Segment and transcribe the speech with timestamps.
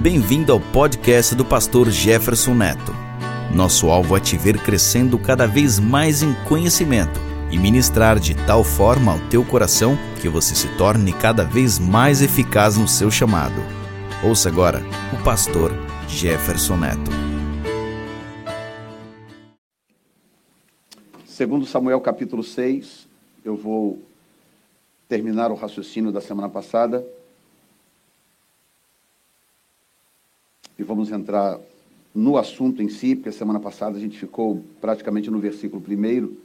[0.00, 2.92] Bem-vindo ao podcast do pastor Jefferson Neto.
[3.52, 7.18] Nosso alvo é te ver crescendo cada vez mais em conhecimento
[7.50, 12.22] e ministrar de tal forma ao teu coração que você se torne cada vez mais
[12.22, 13.60] eficaz no seu chamado.
[14.22, 14.82] Ouça agora
[15.12, 15.72] o pastor
[16.06, 17.10] Jefferson Neto.
[21.26, 23.08] Segundo Samuel capítulo 6,
[23.44, 24.00] eu vou
[25.08, 27.04] terminar o raciocínio da semana passada
[30.78, 31.58] e vamos entrar
[32.14, 36.36] no assunto em si, porque semana passada a gente ficou praticamente no versículo primeiro,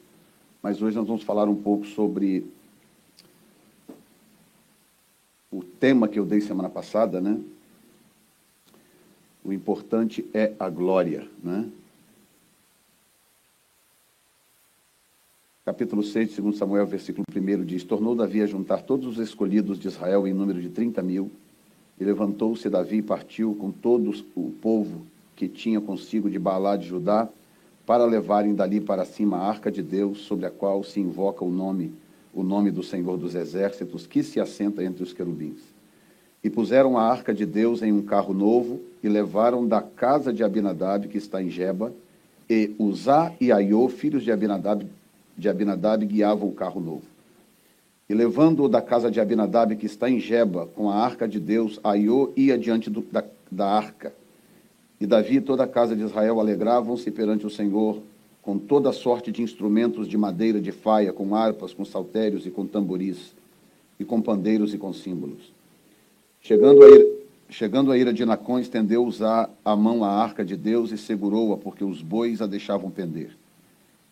[0.62, 2.46] mas hoje nós vamos falar um pouco sobre
[5.52, 7.40] o tema que eu dei semana passada, né?
[9.44, 11.70] O importante é a glória, né?
[15.66, 19.88] Capítulo 6, segundo Samuel, versículo 1 diz: Tornou Davi a juntar todos os escolhidos de
[19.88, 21.31] Israel em número de 30 mil,
[22.00, 26.88] e levantou-se Davi e partiu com todo o povo que tinha consigo de Baalá de
[26.88, 27.28] Judá,
[27.86, 31.52] para levarem dali para cima a arca de Deus, sobre a qual se invoca o
[31.52, 31.92] nome,
[32.34, 35.59] o nome do Senhor dos Exércitos, que se assenta entre os querubins.
[36.44, 40.44] E puseram a arca de Deus em um carro novo, e levaram da casa de
[40.44, 41.94] Abinadab, que está em Geba,
[42.50, 44.86] e Uzá e Aiô, filhos de Abinadab,
[45.38, 47.12] de Abinadab guiavam o carro novo.
[48.14, 51.80] E levando-o da casa de Abinadab, que está em Geba, com a arca de Deus,
[51.83, 54.14] Aiô ia diante do, da, da arca.
[55.02, 58.03] E Davi e toda a casa de Israel alegravam-se perante o Senhor
[58.44, 62.67] com toda sorte de instrumentos de madeira de faia, com harpas, com saltérios e com
[62.67, 63.33] tamboris,
[64.00, 65.52] e com pandeiros e com símbolos.
[66.39, 67.08] Chegando a ira,
[67.50, 71.58] chegando a ira de Nacon, estendeu Uzá a mão à arca de Deus e segurou-a,
[71.58, 73.31] porque os bois a deixavam pender.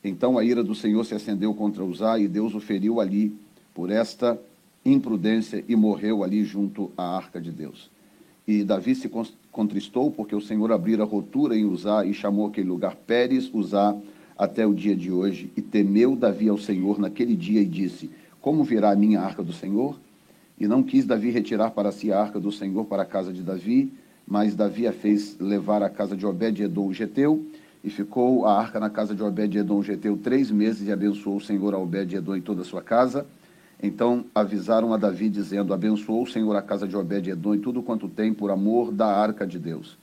[0.04, 3.32] Então a ira do Senhor se acendeu contra Uzá e Deus o feriu ali
[3.74, 4.40] por esta
[4.84, 7.90] imprudência e morreu ali junto à arca de Deus.
[8.48, 9.10] E Davi se
[9.52, 13.96] contristou porque o Senhor abrira rotura em Uzá e chamou aquele lugar Pérez Uzá
[14.38, 15.52] até o dia de hoje.
[15.56, 18.10] E temeu Davi ao Senhor naquele dia e disse:
[18.42, 20.00] Como virá a minha arca do Senhor?
[20.60, 23.42] E não quis Davi retirar para si a arca do Senhor para a casa de
[23.42, 23.92] Davi,
[24.28, 27.46] mas Davi a fez levar à casa de Obed-Edom o Geteu,
[27.84, 31.74] e ficou a arca na casa de Obed-Edom Geteu três meses e abençoou o Senhor
[31.74, 33.26] a Obed-Edom e toda a sua casa.
[33.82, 38.08] Então avisaram a Davi, dizendo: Abençoou o Senhor a casa de Obed-Edom e tudo quanto
[38.08, 39.98] tem por amor da arca de Deus.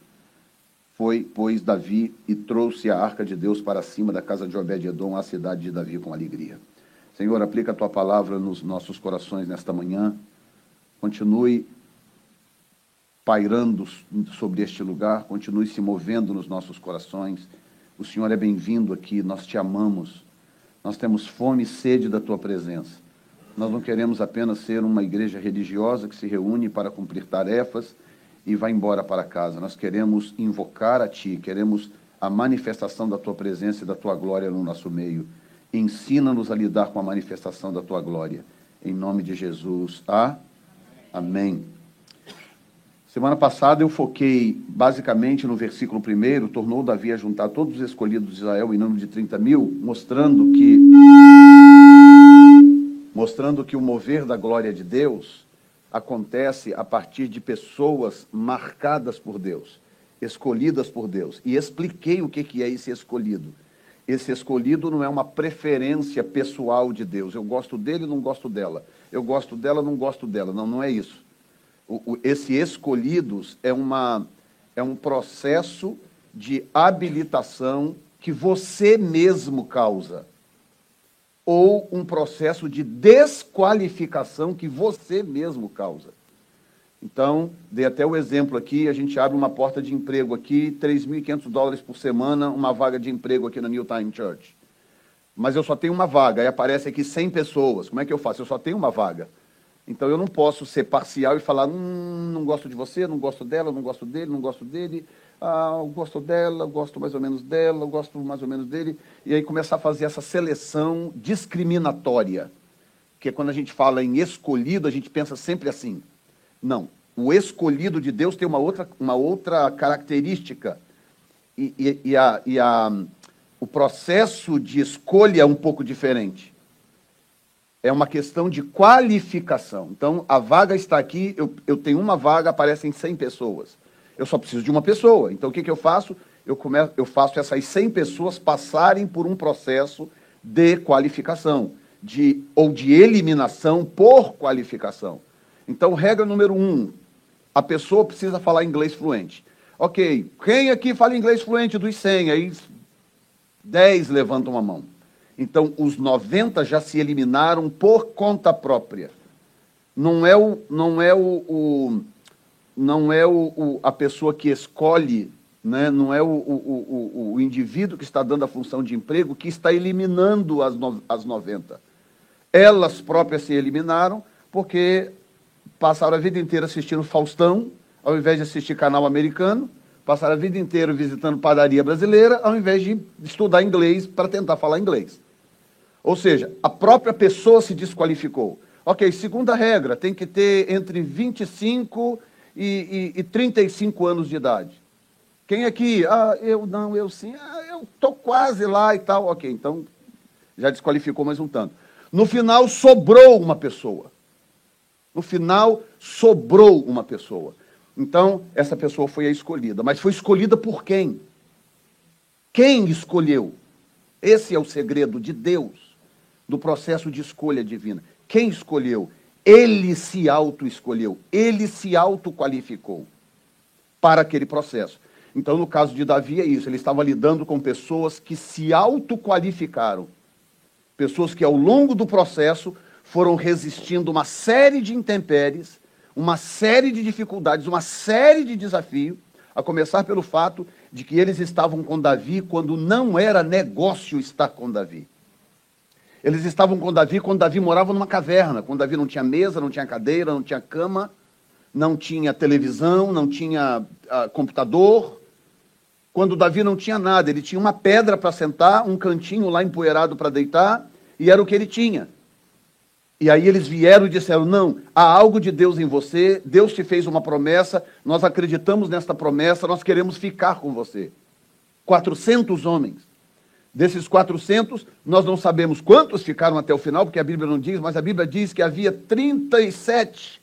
[0.94, 5.16] Foi, pois, Davi e trouxe a arca de Deus para cima da casa de Obed-Edom,
[5.16, 6.58] a cidade de Davi, com alegria.
[7.14, 10.14] Senhor, aplica a tua palavra nos nossos corações nesta manhã.
[11.00, 11.66] Continue
[13.24, 13.86] pairando
[14.32, 17.46] sobre este lugar, continue se movendo nos nossos corações
[17.98, 20.24] o Senhor é bem-vindo aqui, nós te amamos.
[20.84, 23.00] Nós temos fome e sede da tua presença.
[23.58, 27.96] Nós não queremos apenas ser uma igreja religiosa que se reúne para cumprir tarefas
[28.46, 29.58] e vai embora para casa.
[29.58, 34.48] Nós queremos invocar a ti, queremos a manifestação da tua presença e da tua glória
[34.48, 35.26] no nosso meio.
[35.74, 38.44] Ensina-nos a lidar com a manifestação da tua glória.
[38.80, 40.04] Em nome de Jesus.
[40.06, 40.36] Ah,
[41.12, 41.64] amém.
[43.08, 48.28] Semana passada eu foquei basicamente no versículo 1, tornou Davi a juntar todos os escolhidos
[48.28, 50.78] de Israel em número de 30 mil, mostrando que
[53.18, 55.46] mostrando que o mover da glória de Deus
[55.92, 59.80] acontece a partir de pessoas marcadas por Deus,
[60.20, 61.40] escolhidas por Deus.
[61.44, 63.52] E expliquei o que é esse escolhido.
[64.06, 67.34] Esse escolhido não é uma preferência pessoal de Deus.
[67.34, 68.86] Eu gosto dele, não gosto dela.
[69.10, 70.52] Eu gosto dela, não gosto dela.
[70.52, 71.26] Não, não é isso
[71.88, 74.28] o, o, esse escolhidos é, uma,
[74.76, 75.96] é um processo
[76.34, 80.26] de habilitação que você mesmo causa,
[81.50, 86.10] ou um processo de desqualificação que você mesmo causa.
[87.02, 91.48] Então, dei até o exemplo aqui, a gente abre uma porta de emprego aqui, 3.500
[91.48, 94.54] dólares por semana, uma vaga de emprego aqui na New Time Church.
[95.34, 97.88] Mas eu só tenho uma vaga, aí aparece aqui 100 pessoas.
[97.88, 98.42] Como é que eu faço?
[98.42, 99.30] Eu só tenho uma vaga.
[99.86, 103.42] Então eu não posso ser parcial e falar, hum, não gosto de você, não gosto
[103.42, 105.06] dela, não gosto dele, não gosto dele,
[105.40, 108.66] ah, eu gosto dela, eu gosto mais ou menos dela, eu gosto mais ou menos
[108.66, 112.50] dele, e aí começar a fazer essa seleção discriminatória.
[113.20, 116.02] Que é quando a gente fala em escolhido, a gente pensa sempre assim.
[116.62, 120.78] Não, o escolhido de Deus tem uma outra, uma outra característica.
[121.56, 122.92] E, e, e, a, e a,
[123.58, 126.54] o processo de escolha é um pouco diferente
[127.82, 129.88] é uma questão de qualificação.
[129.92, 133.76] Então, a vaga está aqui, eu, eu tenho uma vaga, aparecem 100 pessoas.
[134.18, 135.32] Eu só preciso de uma pessoa.
[135.32, 136.16] Então, o que, que eu faço?
[136.44, 136.58] Eu,
[136.96, 140.10] eu faço essas 100 pessoas passarem por um processo
[140.42, 141.72] de qualificação,
[142.02, 145.20] de, ou de eliminação por qualificação.
[145.68, 146.92] Então, regra número um,
[147.54, 149.44] a pessoa precisa falar inglês fluente.
[149.78, 152.30] Ok, quem aqui fala inglês fluente dos 100?
[152.30, 152.52] Aí
[153.62, 154.82] 10 levantam a mão.
[155.36, 159.10] Então, os 90 já se eliminaram por conta própria.
[159.94, 162.00] Não é o, não é o, o
[162.78, 165.32] não é o, o, a pessoa que escolhe,
[165.64, 165.90] né?
[165.90, 169.72] não é o, o, o, indivíduo que está dando a função de emprego que está
[169.72, 171.80] eliminando as, no, as 90.
[172.52, 174.22] Elas próprias se eliminaram
[174.52, 175.10] porque
[175.76, 177.72] passaram a vida inteira assistindo Faustão,
[178.02, 179.68] ao invés de assistir canal americano,
[180.06, 184.78] passaram a vida inteira visitando padaria brasileira, ao invés de estudar inglês para tentar falar
[184.78, 185.20] inglês.
[186.00, 188.56] Ou seja, a própria pessoa se desqualificou.
[188.86, 192.20] Ok, segunda regra, tem que ter entre 25
[192.58, 194.82] e, e, e 35 anos de idade.
[195.46, 196.04] Quem aqui?
[196.04, 197.34] Ah, eu não, eu sim.
[197.40, 199.26] Ah, eu estou quase lá e tal.
[199.26, 199.86] Ok, então
[200.58, 201.72] já desqualificou mais um tanto.
[202.10, 204.10] No final, sobrou uma pessoa.
[205.14, 207.54] No final, sobrou uma pessoa.
[207.96, 209.82] Então, essa pessoa foi a escolhida.
[209.84, 211.20] Mas foi escolhida por quem?
[212.52, 213.54] Quem escolheu?
[214.20, 215.96] Esse é o segredo de Deus,
[216.48, 218.02] do processo de escolha divina.
[218.26, 219.10] Quem escolheu?
[219.48, 223.06] Ele se auto-escolheu, ele se auto-qualificou
[223.98, 225.00] para aquele processo.
[225.34, 226.68] Então, no caso de Davi, é isso.
[226.68, 230.06] Ele estava lidando com pessoas que se auto-qualificaram.
[230.98, 235.80] Pessoas que, ao longo do processo, foram resistindo uma série de intempéries,
[236.14, 239.16] uma série de dificuldades, uma série de desafios,
[239.54, 244.48] a começar pelo fato de que eles estavam com Davi quando não era negócio estar
[244.48, 245.08] com Davi.
[246.22, 249.70] Eles estavam com Davi quando Davi morava numa caverna, quando Davi não tinha mesa, não
[249.70, 251.10] tinha cadeira, não tinha cama,
[251.72, 255.20] não tinha televisão, não tinha uh, computador.
[256.12, 260.16] Quando Davi não tinha nada, ele tinha uma pedra para sentar, um cantinho lá empoeirado
[260.16, 262.08] para deitar, e era o que ele tinha.
[263.20, 266.84] E aí eles vieram e disseram: Não, há algo de Deus em você, Deus te
[266.84, 271.10] fez uma promessa, nós acreditamos nesta promessa, nós queremos ficar com você.
[271.84, 273.07] 400 homens.
[273.78, 277.78] Desses 400, nós não sabemos quantos ficaram até o final, porque a Bíblia não diz,
[277.78, 280.42] mas a Bíblia diz que havia 37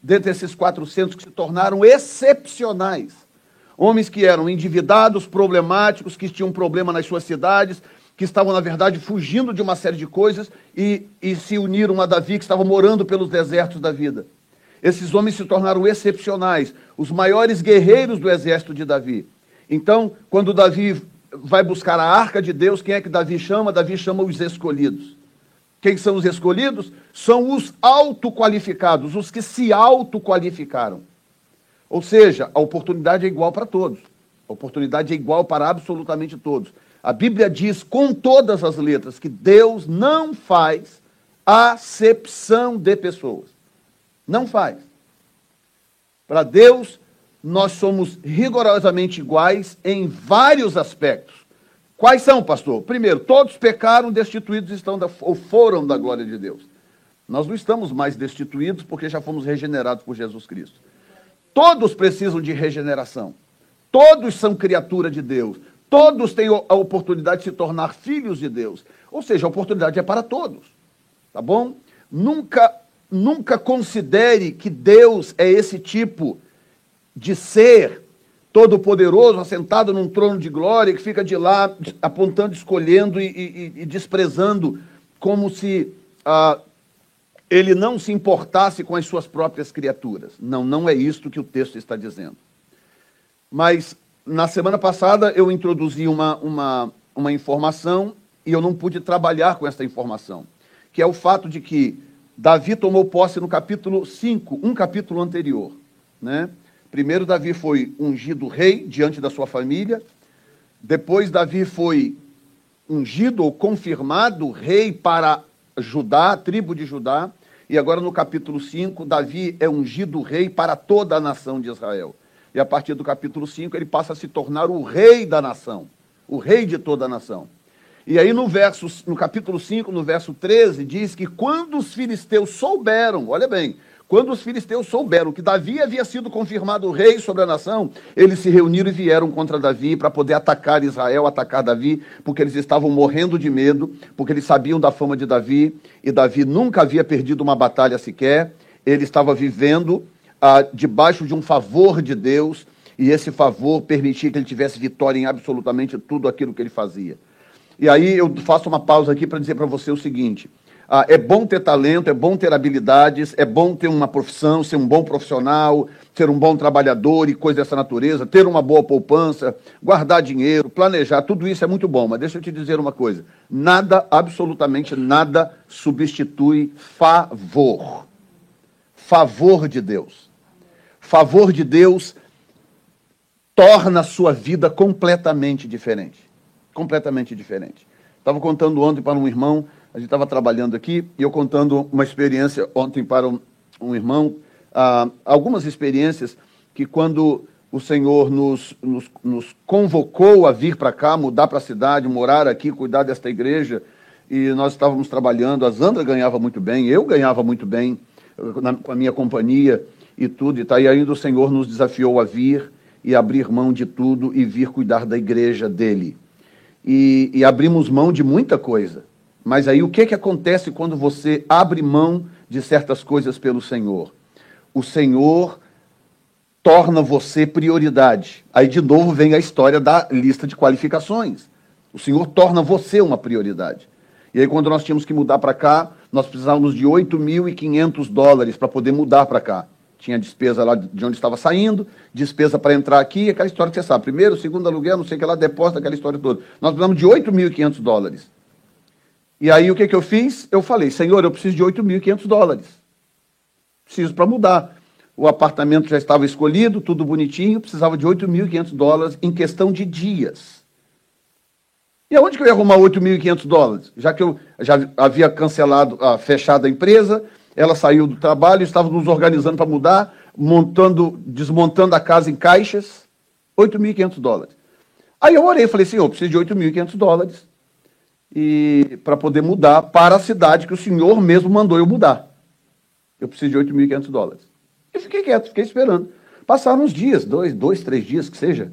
[0.00, 3.12] dentre esses 400 que se tornaram excepcionais.
[3.76, 7.82] Homens que eram endividados, problemáticos, que tinham problema nas suas cidades,
[8.16, 12.06] que estavam, na verdade, fugindo de uma série de coisas e, e se uniram a
[12.06, 14.28] Davi, que estava morando pelos desertos da vida.
[14.80, 19.26] Esses homens se tornaram excepcionais, os maiores guerreiros do exército de Davi.
[19.68, 23.72] Então, quando Davi vai buscar a arca de Deus, quem é que Davi chama?
[23.72, 25.16] Davi chama os escolhidos.
[25.80, 26.92] Quem são os escolhidos?
[27.12, 31.02] São os autoqualificados, os que se autoqualificaram.
[31.88, 33.98] Ou seja, a oportunidade é igual para todos.
[34.48, 36.72] A oportunidade é igual para absolutamente todos.
[37.02, 41.00] A Bíblia diz com todas as letras que Deus não faz
[41.46, 43.48] acepção de pessoas.
[44.26, 44.76] Não faz.
[46.28, 47.00] Para Deus,
[47.42, 51.34] nós somos rigorosamente iguais em vários aspectos.
[51.96, 52.82] Quais são, pastor?
[52.82, 56.62] Primeiro, todos pecaram, destituídos estão da, ou foram da glória de Deus.
[57.28, 60.80] Nós não estamos mais destituídos porque já fomos regenerados por Jesus Cristo.
[61.54, 63.34] Todos precisam de regeneração.
[63.90, 65.58] Todos são criatura de Deus.
[65.88, 68.84] Todos têm a oportunidade de se tornar filhos de Deus.
[69.10, 70.66] Ou seja, a oportunidade é para todos.
[71.32, 71.76] Tá bom?
[72.10, 72.74] Nunca,
[73.10, 76.40] nunca considere que Deus é esse tipo
[77.14, 78.02] de ser
[78.52, 83.86] todo-poderoso, assentado num trono de glória, que fica de lá apontando, escolhendo e, e, e
[83.86, 84.80] desprezando,
[85.18, 85.92] como se
[86.24, 86.58] ah,
[87.48, 90.32] ele não se importasse com as suas próprias criaturas.
[90.40, 92.36] Não, não é isto que o texto está dizendo.
[93.50, 98.14] Mas na semana passada eu introduzi uma, uma, uma informação
[98.46, 100.46] e eu não pude trabalhar com essa informação,
[100.92, 101.98] que é o fato de que
[102.36, 105.72] Davi tomou posse no capítulo 5, um capítulo anterior,
[106.22, 106.48] né?
[106.90, 110.02] Primeiro, Davi foi ungido rei diante da sua família.
[110.82, 112.16] Depois, Davi foi
[112.88, 115.44] ungido ou confirmado rei para
[115.78, 117.30] Judá, tribo de Judá.
[117.68, 122.16] E agora, no capítulo 5, Davi é ungido rei para toda a nação de Israel.
[122.52, 125.88] E a partir do capítulo 5, ele passa a se tornar o rei da nação,
[126.26, 127.48] o rei de toda a nação.
[128.04, 132.50] E aí no verso, no capítulo 5, no verso 13, diz que quando os filisteus
[132.50, 133.76] souberam, olha bem,
[134.10, 138.50] quando os filisteus souberam que Davi havia sido confirmado rei sobre a nação, eles se
[138.50, 143.38] reuniram e vieram contra Davi para poder atacar Israel, atacar Davi, porque eles estavam morrendo
[143.38, 147.54] de medo, porque eles sabiam da fama de Davi, e Davi nunca havia perdido uma
[147.54, 148.52] batalha sequer,
[148.84, 150.04] ele estava vivendo
[150.42, 152.66] ah, debaixo de um favor de Deus,
[152.98, 157.16] e esse favor permitia que ele tivesse vitória em absolutamente tudo aquilo que ele fazia.
[157.78, 160.50] E aí eu faço uma pausa aqui para dizer para você o seguinte:
[160.92, 164.74] Ah, é bom ter talento, é bom ter habilidades, é bom ter uma profissão, ser
[164.74, 169.56] um bom profissional, ser um bom trabalhador e coisa dessa natureza, ter uma boa poupança,
[169.80, 172.08] guardar dinheiro, planejar, tudo isso é muito bom.
[172.08, 178.08] Mas deixa eu te dizer uma coisa: nada, absolutamente nada, substitui favor.
[178.92, 180.28] Favor de Deus.
[180.98, 182.16] Favor de Deus
[183.54, 186.18] torna a sua vida completamente diferente.
[186.74, 187.86] Completamente diferente.
[188.18, 192.04] Estava contando ontem para um irmão a gente estava trabalhando aqui e eu contando uma
[192.04, 193.40] experiência ontem para um,
[193.80, 194.36] um irmão,
[194.72, 196.36] ah, algumas experiências
[196.72, 201.60] que quando o Senhor nos, nos, nos convocou a vir para cá, mudar para a
[201.60, 203.82] cidade, morar aqui, cuidar desta igreja,
[204.28, 207.98] e nós estávamos trabalhando, a Zandra ganhava muito bem, eu ganhava muito bem
[208.62, 209.84] na, com a minha companhia
[210.16, 212.70] e tudo, e, tá, e ainda o Senhor nos desafiou a vir
[213.02, 216.16] e abrir mão de tudo e vir cuidar da igreja dele.
[216.84, 219.09] E, e abrimos mão de muita coisa.
[219.44, 224.12] Mas aí o que, que acontece quando você abre mão de certas coisas pelo Senhor?
[224.72, 225.58] O Senhor
[226.62, 228.44] torna você prioridade.
[228.52, 231.48] Aí de novo vem a história da lista de qualificações.
[231.92, 233.88] O Senhor torna você uma prioridade.
[234.32, 238.68] E aí quando nós tínhamos que mudar para cá, nós precisávamos de 8.500 dólares para
[238.68, 239.66] poder mudar para cá.
[239.98, 243.86] Tinha despesa lá de onde estava saindo, despesa para entrar aqui, aquela história que você
[243.86, 244.04] sabe.
[244.04, 246.40] Primeiro, segundo aluguel, não sei o que lá, depósito, aquela história toda.
[246.60, 248.30] Nós precisamos de 8.500 dólares.
[249.40, 250.46] E aí o que, que eu fiz?
[250.52, 252.66] Eu falei, Senhor, eu preciso de 8.500 dólares.
[253.84, 254.76] Preciso para mudar.
[255.16, 260.60] O apartamento já estava escolhido, tudo bonitinho, precisava de 8.500 dólares em questão de dias.
[262.10, 263.92] E aonde que eu ia arrumar 8.500 dólares?
[263.96, 267.24] Já que eu já havia cancelado, ah, fechado a empresa,
[267.56, 273.08] ela saiu do trabalho, estava nos organizando para mudar, montando, desmontando a casa em caixas,
[273.56, 274.56] 8.500 dólares.
[275.20, 277.49] Aí eu orei, falei, Senhor, eu preciso de 8.500 dólares
[278.34, 282.30] e para poder mudar para a cidade que o senhor mesmo mandou eu mudar.
[283.20, 284.42] Eu preciso de 8.500 dólares.
[284.94, 286.08] E fiquei quieto, fiquei esperando.
[286.46, 288.72] Passaram uns dias, dois, dois, três dias que seja,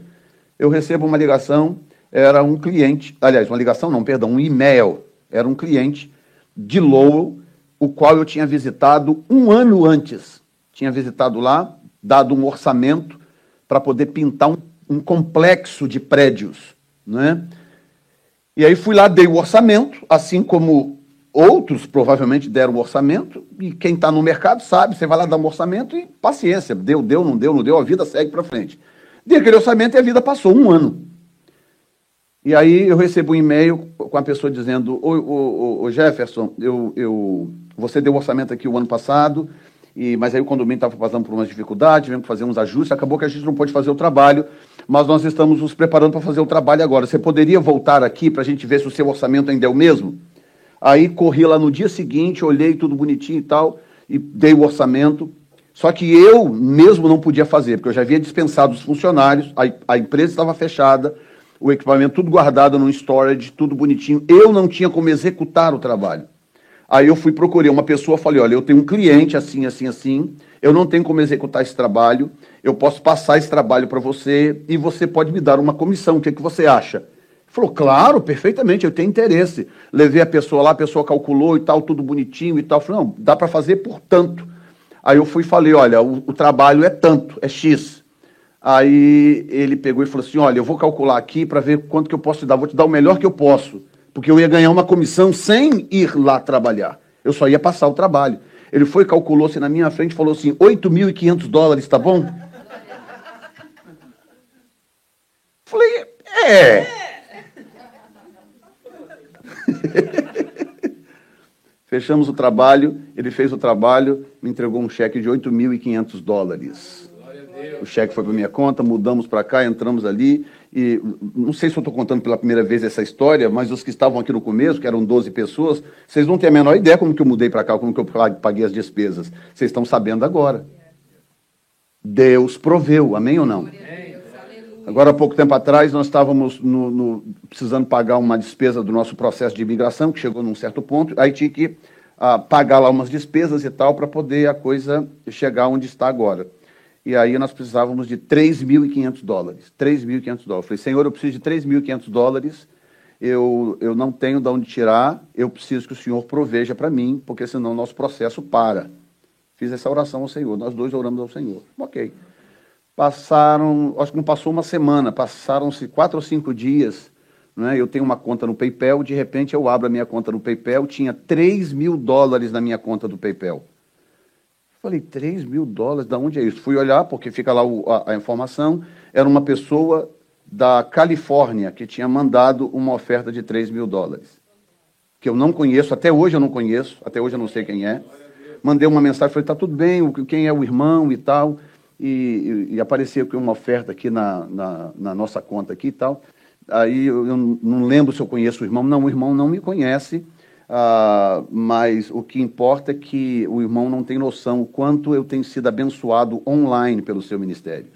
[0.58, 1.80] eu recebo uma ligação,
[2.12, 6.12] era um cliente, aliás, uma ligação não, perdão, um e-mail, era um cliente
[6.56, 7.40] de Lowell,
[7.80, 10.42] o qual eu tinha visitado um ano antes.
[10.72, 13.20] Tinha visitado lá, dado um orçamento
[13.68, 14.58] para poder pintar um,
[14.90, 17.44] um complexo de prédios, né?
[18.58, 20.98] E aí fui lá, dei o orçamento, assim como
[21.32, 25.38] outros provavelmente deram o orçamento, e quem está no mercado sabe, você vai lá dar
[25.38, 28.80] um orçamento e paciência, deu, deu, não deu, não deu, a vida segue para frente.
[29.24, 31.06] Dei aquele orçamento e a vida passou um ano.
[32.44, 36.94] E aí eu recebo um e-mail com a pessoa dizendo, ô, ô, ô Jefferson, eu,
[36.96, 39.52] eu, você deu o orçamento aqui o ano passado,
[39.96, 42.92] e, mas aí o condomínio estava passando por umas dificuldades, tivemos que fazer uns ajustes,
[42.92, 44.46] acabou que a gente não pôde fazer o trabalho,
[44.88, 47.06] mas nós estamos nos preparando para fazer o trabalho agora.
[47.06, 49.76] Você poderia voltar aqui para a gente ver se o seu orçamento ainda é o
[49.76, 50.18] mesmo?
[50.80, 53.80] Aí corri lá no dia seguinte, olhei tudo bonitinho e tal,
[54.10, 55.30] e dei o orçamento.
[55.74, 59.94] Só que eu mesmo não podia fazer, porque eu já havia dispensado os funcionários, a,
[59.94, 61.16] a empresa estava fechada,
[61.60, 64.24] o equipamento tudo guardado no storage, tudo bonitinho.
[64.28, 66.28] Eu não tinha como executar o trabalho.
[66.90, 70.36] Aí eu fui procurei uma pessoa, falei, olha, eu tenho um cliente assim, assim, assim,
[70.62, 72.32] eu não tenho como executar esse trabalho,
[72.64, 76.22] eu posso passar esse trabalho para você e você pode me dar uma comissão, o
[76.22, 77.04] que, é que você acha?
[77.48, 79.68] Falou, claro, perfeitamente, eu tenho interesse.
[79.92, 82.80] Levei a pessoa lá, a pessoa calculou e tal, tudo bonitinho e tal.
[82.80, 84.48] Falei, não, dá para fazer por tanto.
[85.02, 88.04] Aí eu fui e falei, olha, o, o, trabalho é tanto, é X.
[88.62, 92.16] Aí ele pegou e falou assim, olha, eu vou calcular aqui para ver quanto que
[92.16, 93.82] eu posso te dar, vou te dar o melhor que eu posso,
[94.18, 97.00] porque eu ia ganhar uma comissão sem ir lá trabalhar.
[97.24, 98.40] Eu só ia passar o trabalho.
[98.74, 102.26] Ele foi, calculou-se na minha frente falou assim: 8.500 dólares, tá bom?
[105.66, 106.06] Falei,
[106.48, 106.88] é.
[111.86, 117.07] Fechamos o trabalho, ele fez o trabalho, me entregou um cheque de 8.500 dólares.
[117.82, 121.02] O cheque foi para minha conta, mudamos para cá, entramos ali, e
[121.36, 124.20] não sei se eu estou contando pela primeira vez essa história, mas os que estavam
[124.20, 127.22] aqui no começo, que eram 12 pessoas, vocês não têm a menor ideia como que
[127.22, 128.06] eu mudei para cá, como que eu
[128.42, 129.32] paguei as despesas.
[129.54, 130.66] Vocês estão sabendo agora.
[132.04, 133.68] Deus proveu, amém ou não?
[134.86, 139.18] Agora, há pouco tempo atrás, nós estávamos no, no, precisando pagar uma despesa do nosso
[139.18, 141.76] processo de imigração, que chegou num certo ponto, aí tinha que
[142.18, 146.48] ah, pagar lá umas despesas e tal, para poder a coisa chegar onde está agora.
[147.08, 149.72] E aí nós precisávamos de 3.500 dólares.
[149.80, 150.68] 3.500 dólares.
[150.68, 152.68] Falei, Senhor, eu preciso de 3.500 dólares.
[153.22, 155.24] Eu, eu não tenho de onde tirar.
[155.34, 158.92] Eu preciso que o Senhor proveja para mim, porque senão o nosso processo para.
[159.56, 160.58] Fiz essa oração ao Senhor.
[160.58, 161.64] Nós dois oramos ao Senhor.
[161.80, 162.12] Ok.
[162.94, 167.10] Passaram, acho que não passou uma semana, passaram-se quatro ou cinco dias.
[167.56, 167.80] Né?
[167.80, 170.86] Eu tenho uma conta no PayPal, de repente eu abro a minha conta no PayPal,
[170.86, 173.64] tinha 3 mil dólares na minha conta do PayPal.
[174.82, 176.62] Falei, 3 mil dólares, da onde é isso?
[176.62, 180.10] Fui olhar, porque fica lá o, a, a informação, era uma pessoa
[180.46, 184.40] da Califórnia que tinha mandado uma oferta de 3 mil dólares.
[185.20, 187.88] Que eu não conheço, até hoje eu não conheço, até hoje eu não sei quem
[187.88, 188.02] é.
[188.62, 191.58] Mandei uma mensagem, falei, tá tudo bem, quem é o irmão e tal.
[192.00, 196.22] E, e, e apareceu uma oferta aqui na, na, na nossa conta aqui e tal.
[196.70, 198.84] Aí eu, eu não lembro se eu conheço o irmão.
[198.84, 200.24] Não, o irmão não me conhece,
[200.70, 205.24] ah, mas o que importa é que o irmão não tem noção o quanto eu
[205.24, 207.88] tenho sido abençoado online pelo seu ministério.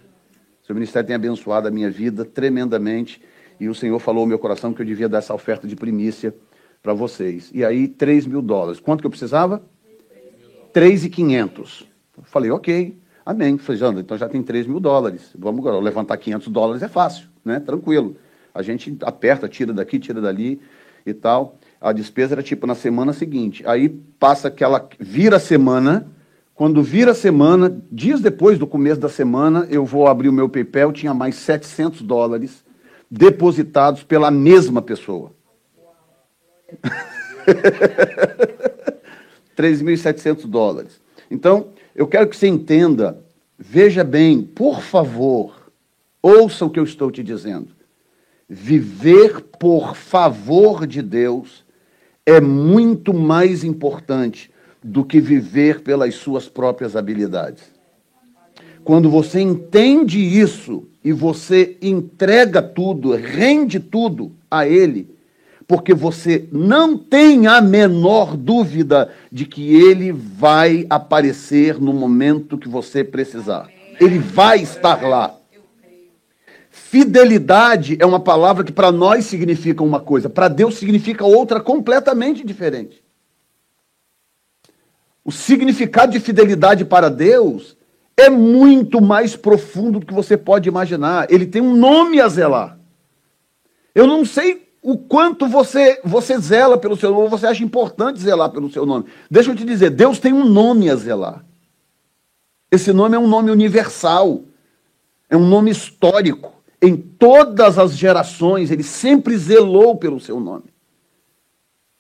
[0.64, 3.22] Seu ministério tem abençoado a minha vida tremendamente
[3.60, 6.34] e o Senhor falou ao meu coração que eu devia dar essa oferta de primícia
[6.82, 7.52] para vocês.
[7.54, 8.80] E aí, 3 mil dólares.
[8.80, 9.62] Quanto que eu precisava?
[10.74, 11.88] 3,500.
[12.24, 13.58] Falei, ok, amém.
[13.58, 15.32] Falei, então já tem 3 mil dólares.
[15.38, 17.60] Vamos levantar 500 dólares, é fácil, né?
[17.60, 18.16] Tranquilo.
[18.54, 20.60] A gente aperta, tira daqui, tira dali
[21.06, 21.58] e tal.
[21.82, 23.64] A despesa era tipo na semana seguinte.
[23.66, 24.88] Aí passa aquela.
[25.00, 26.06] Vira a semana.
[26.54, 30.48] Quando vira a semana, dias depois do começo da semana, eu vou abrir o meu
[30.48, 32.64] PayPal, tinha mais 700 dólares
[33.10, 35.32] depositados pela mesma pessoa.
[39.58, 41.02] 3.700 dólares.
[41.32, 43.18] Então, eu quero que você entenda,
[43.58, 45.72] veja bem, por favor,
[46.22, 47.70] ouça o que eu estou te dizendo.
[48.48, 51.66] Viver por favor de Deus
[52.32, 54.50] é muito mais importante
[54.84, 57.64] do que viver pelas suas próprias habilidades.
[58.84, 65.08] Quando você entende isso e você entrega tudo, rende tudo a Ele,
[65.68, 72.68] porque você não tem a menor dúvida de que Ele vai aparecer no momento que
[72.68, 73.70] você precisar.
[74.00, 75.36] Ele vai estar lá.
[76.92, 82.46] Fidelidade é uma palavra que para nós significa uma coisa, para Deus significa outra completamente
[82.46, 83.02] diferente.
[85.24, 87.78] O significado de fidelidade para Deus
[88.18, 91.32] é muito mais profundo do que você pode imaginar.
[91.32, 92.78] Ele tem um nome a zelar.
[93.96, 98.50] Eu não sei o quanto você, você zela pelo seu nome, você acha importante zelar
[98.50, 99.06] pelo seu nome.
[99.30, 101.46] Deixa eu te dizer, Deus tem um nome a zelar.
[102.70, 104.42] Esse nome é um nome universal,
[105.30, 110.66] é um nome histórico em todas as gerações, ele sempre zelou pelo seu nome.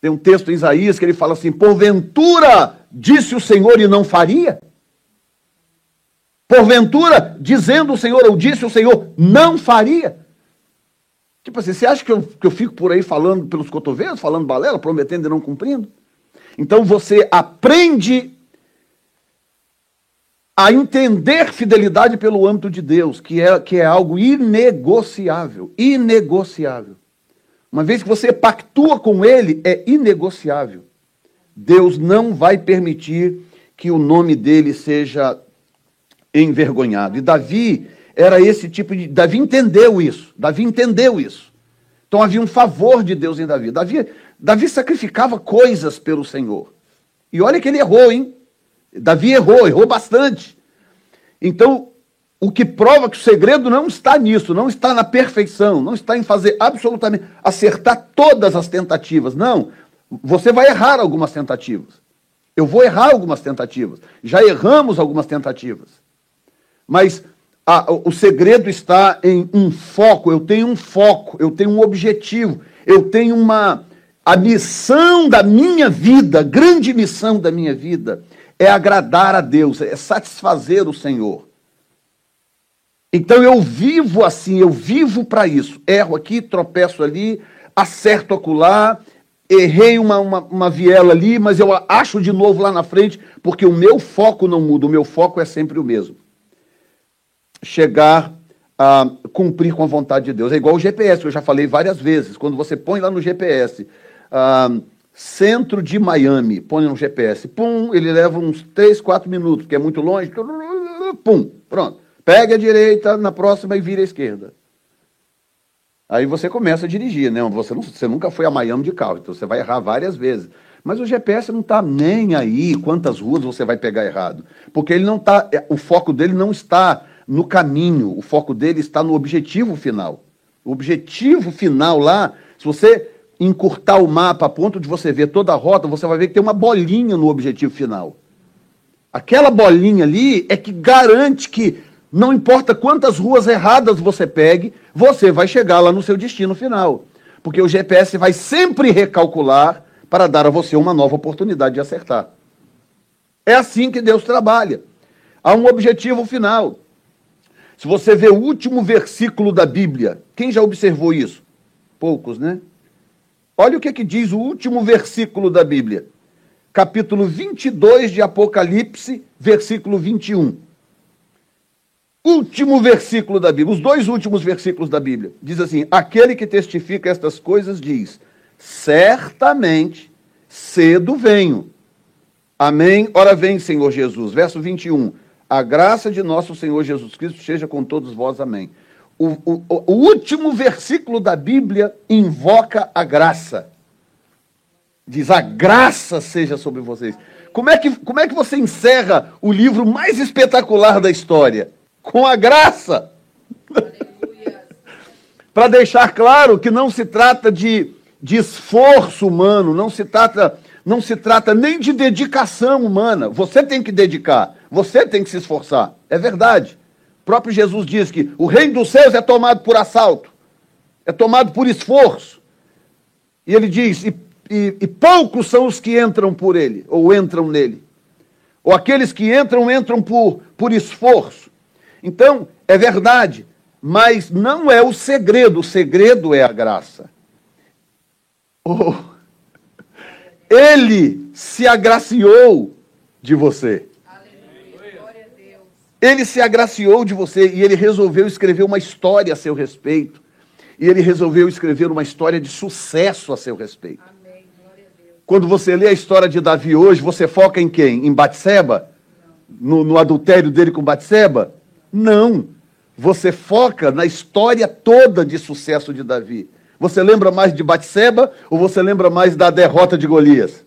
[0.02, 4.04] Tem um texto em Isaías que ele fala assim: Porventura disse o Senhor e não
[4.04, 4.60] faria?
[6.48, 10.20] Porventura, dizendo o Senhor, ou disse o Senhor, não faria?
[11.44, 14.46] Tipo assim, você acha que eu, que eu fico por aí falando pelos cotovelos, falando
[14.46, 15.90] balela, prometendo e não cumprindo?
[16.58, 18.32] Então você aprende
[20.56, 25.74] a entender fidelidade pelo âmbito de Deus, que é, que é algo inegociável.
[25.78, 26.96] Inegociável.
[27.72, 30.84] Uma vez que você pactua com Ele, é inegociável.
[31.56, 33.40] Deus não vai permitir
[33.78, 35.40] que o nome dele seja
[36.34, 37.18] envergonhado.
[37.18, 39.08] E Davi era esse tipo de.
[39.08, 40.34] Davi entendeu isso.
[40.38, 41.52] Davi entendeu isso.
[42.08, 43.72] Então havia um favor de Deus em Davi.
[43.72, 44.06] Davi,
[44.38, 46.74] Davi sacrificava coisas pelo Senhor.
[47.32, 48.36] E olha que ele errou, hein?
[48.94, 50.58] Davi errou, errou bastante.
[51.42, 51.90] Então,
[52.40, 56.18] o que prova que o segredo não está nisso, não está na perfeição, não está
[56.18, 59.36] em fazer absolutamente acertar todas as tentativas.
[59.36, 59.70] Não,
[60.10, 62.02] você vai errar algumas tentativas.
[62.56, 64.00] Eu vou errar algumas tentativas.
[64.24, 65.90] Já erramos algumas tentativas.
[66.88, 67.24] Mas
[67.66, 70.32] a, o segredo está em um foco.
[70.32, 73.86] Eu tenho um foco, eu tenho um objetivo, eu tenho uma.
[74.24, 78.24] A missão da minha vida, grande missão da minha vida,
[78.62, 81.48] é agradar a Deus, é satisfazer o Senhor.
[83.12, 85.82] Então eu vivo assim, eu vivo para isso.
[85.88, 87.42] Erro aqui, tropeço ali,
[87.76, 89.00] acerto acolá,
[89.50, 93.66] errei uma, uma, uma, viela ali, mas eu acho de novo lá na frente, porque
[93.66, 96.16] o meu foco não muda, o meu foco é sempre o mesmo.
[97.64, 98.32] Chegar
[98.78, 100.52] a cumprir com a vontade de Deus.
[100.52, 102.38] É igual o GPS, que eu já falei várias vezes.
[102.38, 103.88] Quando você põe lá no GPS,
[104.32, 109.76] uh, centro de Miami, põe no GPS, pum, ele leva uns 3, 4 minutos, porque
[109.76, 110.32] é muito longe,
[111.24, 112.00] pum, pronto.
[112.24, 114.54] Pega a direita, na próxima e vira a esquerda.
[116.08, 117.42] Aí você começa a dirigir, né?
[117.44, 120.50] Você, não, você nunca foi a Miami de carro, então você vai errar várias vezes.
[120.84, 124.44] Mas o GPS não está nem aí quantas ruas você vai pegar errado.
[124.74, 128.80] Porque ele não tá, é, o foco dele não está no caminho, o foco dele
[128.80, 130.24] está no objetivo final.
[130.64, 133.11] O objetivo final lá, se você
[133.46, 136.36] encurtar o mapa a ponto de você ver toda a rota, você vai ver que
[136.36, 138.16] tem uma bolinha no objetivo final.
[139.12, 145.32] Aquela bolinha ali é que garante que não importa quantas ruas erradas você pegue, você
[145.32, 147.06] vai chegar lá no seu destino final.
[147.42, 152.30] Porque o GPS vai sempre recalcular para dar a você uma nova oportunidade de acertar.
[153.44, 154.82] É assim que Deus trabalha.
[155.44, 156.78] Há um objetivo final.
[157.76, 161.42] Se você vê o último versículo da Bíblia, quem já observou isso?
[161.98, 162.60] Poucos, né?
[163.58, 166.06] Olha o que, que diz o último versículo da Bíblia.
[166.74, 170.58] Capítulo 22 de Apocalipse, versículo 21.
[172.24, 175.32] Último versículo da Bíblia, os dois últimos versículos da Bíblia.
[175.42, 178.20] Diz assim: Aquele que testifica estas coisas diz:
[178.58, 180.12] Certamente
[180.48, 181.70] cedo venho.
[182.58, 183.10] Amém.
[183.14, 184.34] Ora vem, Senhor Jesus.
[184.34, 185.14] Verso 21.
[185.50, 188.40] A graça de nosso Senhor Jesus Cristo seja com todos vós.
[188.40, 188.70] Amém.
[189.22, 193.70] O, o, o último versículo da Bíblia invoca a graça.
[195.08, 197.16] Diz: A graça seja sobre vocês.
[197.54, 201.70] Como é que, como é que você encerra o livro mais espetacular da história?
[202.02, 203.12] Com a graça.
[205.54, 211.00] Para deixar claro que não se trata de, de esforço humano, não se trata não
[211.00, 213.30] se trata nem de dedicação humana.
[213.30, 215.94] Você tem que dedicar, você tem que se esforçar.
[216.10, 216.81] É verdade.
[217.22, 220.32] O próprio Jesus diz que o reino dos céus é tomado por assalto,
[221.06, 222.42] é tomado por esforço.
[223.46, 224.16] E ele diz: e,
[224.50, 227.84] e, e poucos são os que entram por ele, ou entram nele.
[228.64, 231.50] Ou aqueles que entram, entram por, por esforço.
[232.04, 233.46] Então, é verdade,
[233.82, 237.10] mas não é o segredo, o segredo é a graça.
[238.64, 239.12] Oh
[240.52, 242.76] ele se agraciou
[243.22, 243.88] de você.
[246.02, 250.20] Ele se agraciou de você e ele resolveu escrever uma história a seu respeito.
[250.80, 254.04] E ele resolveu escrever uma história de sucesso a seu respeito.
[255.28, 258.08] Quando você lê a história de Davi hoje, você foca em quem?
[258.08, 258.90] Em Batseba?
[259.48, 261.54] No, no adultério dele com Batseba?
[261.94, 262.48] Não.
[262.98, 266.50] Você foca na história toda de sucesso de Davi.
[266.80, 270.66] Você lembra mais de Batseba ou você lembra mais da derrota de Golias?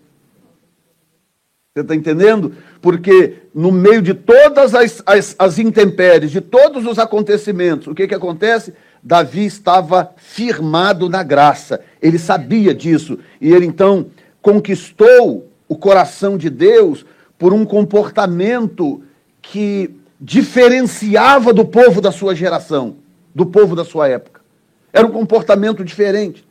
[1.75, 2.55] Você está entendendo?
[2.85, 8.07] Porque no meio de todas as, as, as, intempéries, de todos os acontecimentos, o que,
[8.07, 8.75] que acontece?
[9.01, 11.81] Davi estava firmado na graça.
[11.99, 13.17] Ele sabia disso.
[13.41, 14.05] E ele então
[14.39, 17.03] conquistou o coração de Deus
[17.39, 19.01] por um comportamento
[19.41, 19.89] que
[20.21, 22.97] diferenciava do povo da sua geração,
[23.33, 24.41] do povo da sua época.
[24.93, 26.45] Era um comportamento diferente.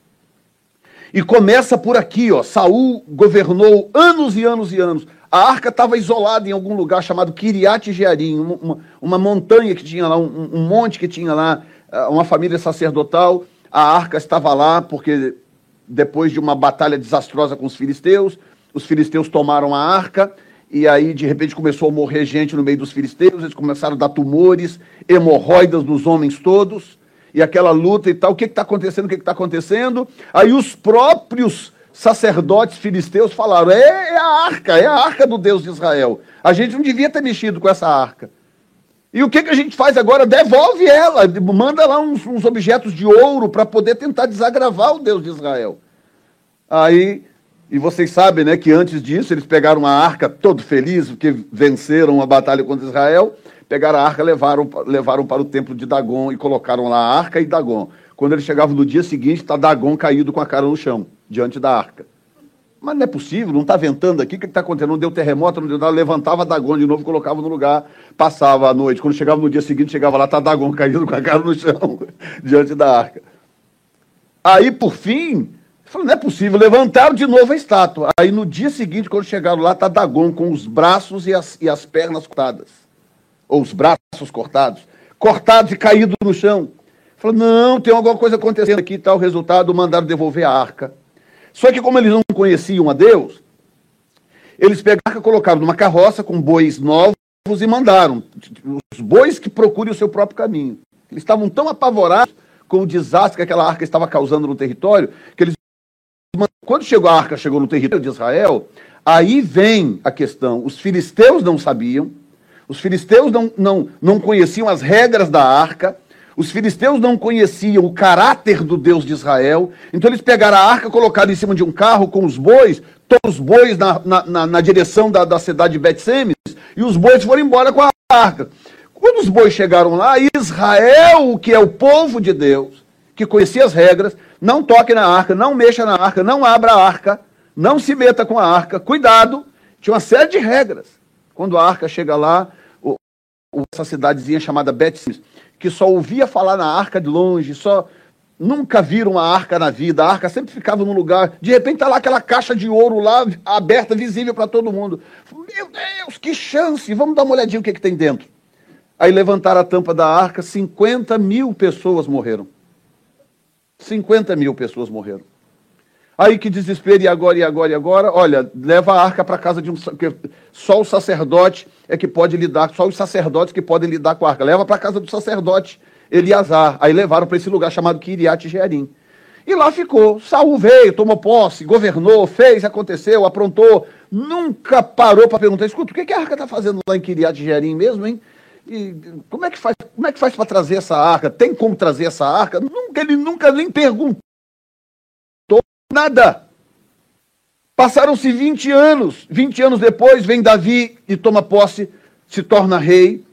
[1.13, 2.43] E começa por aqui, ó.
[2.43, 5.07] Saul governou anos e anos e anos.
[5.35, 10.07] A arca estava isolada em algum lugar chamado Kiriat Jearim, uma, uma, montanha que tinha
[10.07, 13.43] lá, um, um, monte que tinha lá, ah, uma família sacerdotal.
[13.69, 15.35] A arca estava lá porque
[15.89, 18.39] depois de uma batalha desastrosa com os filisteus,
[18.73, 20.33] os filisteus tomaram a arca
[20.71, 23.99] e aí de repente começou a morrer gente no meio dos filisteus, eles começaram a
[23.99, 26.97] dar tumores, hemorroidas nos homens todos
[27.35, 28.31] e aquela luta e tal.
[28.31, 29.07] O que está acontecendo?
[29.07, 30.07] O que está acontecendo?
[30.33, 35.63] Aí os próprios sacerdotes filisteus falaram: é, é, a arca, é a arca do Deus
[35.63, 36.21] de Israel.
[36.43, 38.29] A gente não devia ter mexido com essa arca.
[39.13, 40.27] E o que, que a gente faz agora?
[40.27, 45.23] Devolve ela, manda lá uns, uns objetos de ouro para poder tentar desagravar o Deus
[45.23, 45.79] de Israel.
[46.69, 47.23] Aí,
[47.71, 52.21] e vocês sabem né, que antes disso eles pegaram a arca todo feliz, porque venceram
[52.21, 53.37] a batalha contra Israel
[53.69, 57.41] pegaram a arca, levaram, levaram para o templo de Dagon e colocaram lá a arca
[57.41, 57.89] e Dagon.
[58.17, 61.59] Quando eles chegavam no dia seguinte, está Dagon caído com a cara no chão, diante
[61.59, 62.07] da arca.
[62.81, 64.91] Mas não é possível, não está ventando aqui, o que está acontecendo?
[64.91, 68.75] Não deu terremoto, não deu nada, levantava Dagon de novo, colocava no lugar, passava a
[68.75, 69.01] noite.
[69.01, 71.99] Quando chegava no dia seguinte, chegava lá, está Dagon caído com a cara no chão,
[72.45, 73.23] diante da arca.
[74.45, 75.49] Aí, por fim,
[75.87, 78.11] falou, não é possível, levantaram de novo a estátua.
[78.21, 81.71] Aí, no dia seguinte, quando chegaram lá, está Dagon com os braços e as, e
[81.71, 82.84] as pernas cortadas
[83.49, 84.87] ou os braços cortados,
[85.19, 86.71] cortados e caídos no chão.
[87.17, 90.93] Falou, não, tem alguma coisa acontecendo aqui, tal resultado, mandaram devolver a arca.
[91.53, 93.43] Só que como eles não conheciam a Deus,
[94.59, 97.17] eles pegaram a arca, colocaram numa carroça com bois novos
[97.61, 98.23] e mandaram.
[98.93, 100.79] Os bois que procurem o seu próprio caminho.
[101.11, 102.35] Eles estavam tão apavorados
[102.67, 105.55] com o desastre que aquela arca estava causando no território, que eles
[106.65, 108.69] quando chegou a arca, chegou no território de Israel,
[109.05, 110.65] aí vem a questão.
[110.65, 112.11] Os filisteus não sabiam,
[112.75, 115.97] os filisteus não, não, não conheciam as regras da arca,
[116.37, 120.91] os filisteus não conheciam o caráter do Deus de Israel, então eles pegaram a arca,
[120.91, 124.47] colocaram em cima de um carro com os bois, todos os bois na, na, na,
[124.49, 126.35] na direção da, da cidade de Bet-Semes,
[126.77, 128.49] e os bois foram embora com a arca.
[128.93, 132.85] Quando os bois chegaram lá, Israel, que é o povo de Deus,
[133.15, 136.85] que conhecia as regras, não toque na arca, não mexa na arca, não abra a
[136.85, 137.21] arca,
[137.57, 139.47] não se meta com a arca, cuidado,
[139.81, 140.87] tinha uma série de regras.
[141.35, 142.49] Quando a arca chega lá,
[143.73, 145.23] essa cidadezinha chamada Bet,
[145.59, 147.89] que só ouvia falar na arca de longe, só
[148.39, 151.89] nunca viram a arca na vida, a arca sempre ficava num lugar, de repente tá
[151.89, 155.01] lá aquela caixa de ouro lá, aberta, visível para todo mundo.
[155.33, 156.93] Meu Deus, que chance!
[156.95, 158.29] Vamos dar uma olhadinha o que, que tem dentro.
[158.99, 162.47] Aí levantaram a tampa da arca, 50 mil pessoas morreram.
[163.79, 165.34] 50 mil pessoas morreram.
[166.17, 168.13] Aí que desespero, e agora, e agora, e agora?
[168.13, 169.75] Olha, leva a arca para casa de um.
[170.53, 174.31] Só o sacerdote é que pode lidar, só os sacerdotes que podem lidar com a
[174.31, 174.45] arca.
[174.45, 176.77] Leva para casa do sacerdote Eliasar.
[176.81, 178.89] Aí levaram para esse lugar chamado Kiriat Jearim.
[179.45, 180.21] E lá ficou.
[180.21, 183.87] Saul veio, tomou posse, governou, fez, aconteceu, aprontou.
[184.11, 187.75] Nunca parou para perguntar: escuta, o que, a arca está fazendo lá em Kiriat Jearim
[187.75, 188.21] mesmo, hein?
[188.69, 188.95] E
[189.29, 189.75] como é que faz?
[189.95, 191.29] Como é que faz para trazer essa arca?
[191.29, 192.61] Tem como trazer essa arca?
[192.61, 194.24] Nunca ele nunca nem perguntou
[195.95, 196.43] nada.
[197.75, 199.27] Passaram-se 20 anos.
[199.31, 201.89] 20 anos depois vem Davi e toma posse,
[202.29, 203.25] se torna rei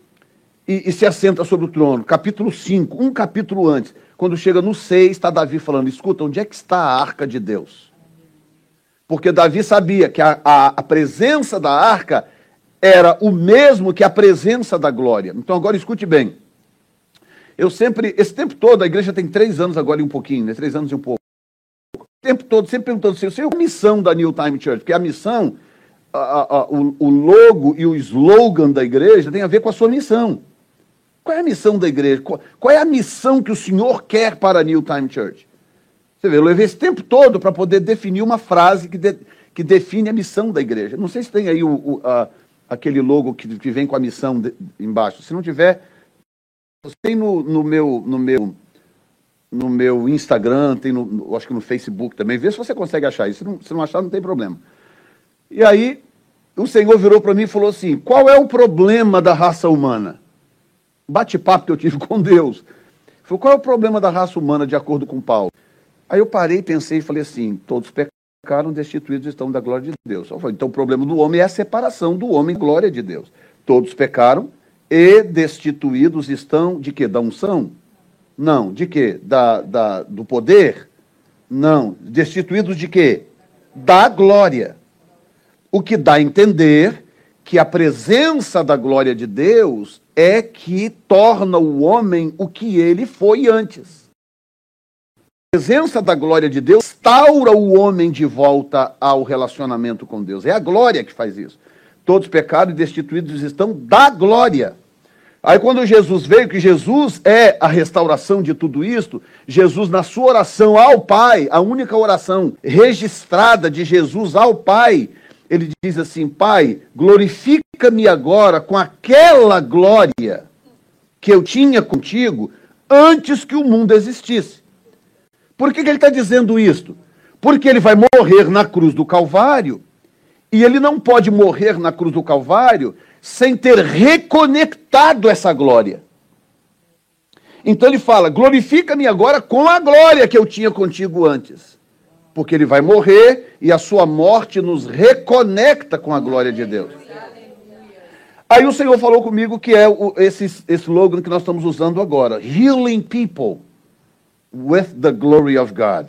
[0.68, 2.04] e, e se assenta sobre o trono.
[2.04, 3.94] Capítulo 5, um capítulo antes.
[4.16, 7.40] Quando chega no 6, está Davi falando: escuta, onde é que está a arca de
[7.40, 7.92] Deus?
[9.08, 12.26] Porque Davi sabia que a, a, a presença da arca
[12.82, 15.34] era o mesmo que a presença da glória.
[15.36, 16.38] Então agora escute bem.
[17.58, 20.54] Eu sempre, esse tempo todo, a igreja tem três anos agora e um pouquinho, né?
[20.54, 21.21] Três anos e um pouco.
[22.24, 25.00] O tempo todo, sempre perguntando assim, é a missão da New Time Church, porque a
[25.00, 25.58] missão,
[26.14, 29.74] a, a, o, o logo e o slogan da igreja tem a ver com a
[29.74, 30.44] sua missão.
[31.24, 32.22] Qual é a missão da igreja?
[32.22, 35.48] Qual, qual é a missão que o Senhor quer para a New Time Church?
[36.20, 39.18] Você vê, eu levei esse tempo todo para poder definir uma frase que, de,
[39.52, 40.96] que define a missão da igreja.
[40.98, 42.30] Não sei se tem aí o, o, a,
[42.70, 45.24] aquele logo que, que vem com a missão de, embaixo.
[45.24, 45.82] Se não tiver,
[47.02, 48.56] tem no, no, meu, no, meu,
[49.52, 52.38] no meu Instagram, tem no, no, acho que no Facebook também.
[52.38, 53.40] Vê se você consegue achar isso.
[53.40, 54.58] Se não, se não achar, não tem problema.
[55.50, 56.02] E aí,
[56.56, 60.22] o Senhor virou para mim e falou assim: qual é o problema da raça humana?
[61.08, 62.64] Bate-papo que eu tive com Deus.
[63.24, 65.52] Falei, qual é o problema da raça humana, de acordo com Paulo?
[66.08, 70.30] Aí eu parei, pensei e falei assim: todos pecaram destituídos estão da glória de Deus.
[70.50, 73.32] Então o problema do homem é a separação do homem glória de Deus.
[73.66, 74.50] Todos pecaram
[74.90, 77.08] e destituídos estão de quê?
[77.08, 77.72] Da unção?
[78.38, 78.74] Não.
[78.74, 79.20] De quê?
[79.22, 80.90] Da, da, do poder?
[81.50, 81.96] Não.
[82.00, 83.24] Destituídos de quê?
[83.74, 84.76] Da glória.
[85.72, 87.04] O que dá a entender
[87.44, 93.06] que a presença da glória de Deus é que torna o homem o que ele
[93.06, 94.02] foi antes
[95.54, 100.46] presença da glória de Deus restaura o homem de volta ao relacionamento com Deus.
[100.46, 101.60] É a glória que faz isso.
[102.06, 104.78] Todos pecados e destituídos estão da glória.
[105.44, 110.26] Aí quando Jesus veio, que Jesus é a restauração de tudo isto, Jesus na sua
[110.26, 115.10] oração ao Pai, a única oração registrada de Jesus ao Pai,
[115.50, 120.46] ele diz assim: Pai, glorifica-me agora com aquela glória
[121.20, 122.52] que eu tinha contigo
[122.88, 124.62] antes que o mundo existisse.
[125.58, 126.96] Por que, que ele está dizendo isto?
[127.40, 129.82] Porque ele vai morrer na cruz do Calvário
[130.52, 136.04] e ele não pode morrer na cruz do Calvário sem ter reconectado essa glória.
[137.64, 141.80] Então ele fala: glorifica-me agora com a glória que eu tinha contigo antes.
[142.34, 146.92] Porque ele vai morrer e a sua morte nos reconecta com a glória de Deus.
[148.50, 149.86] Aí o Senhor falou comigo que é
[150.18, 153.62] esse, esse slogan que nós estamos usando agora: Healing People
[154.52, 156.08] with the glory of God.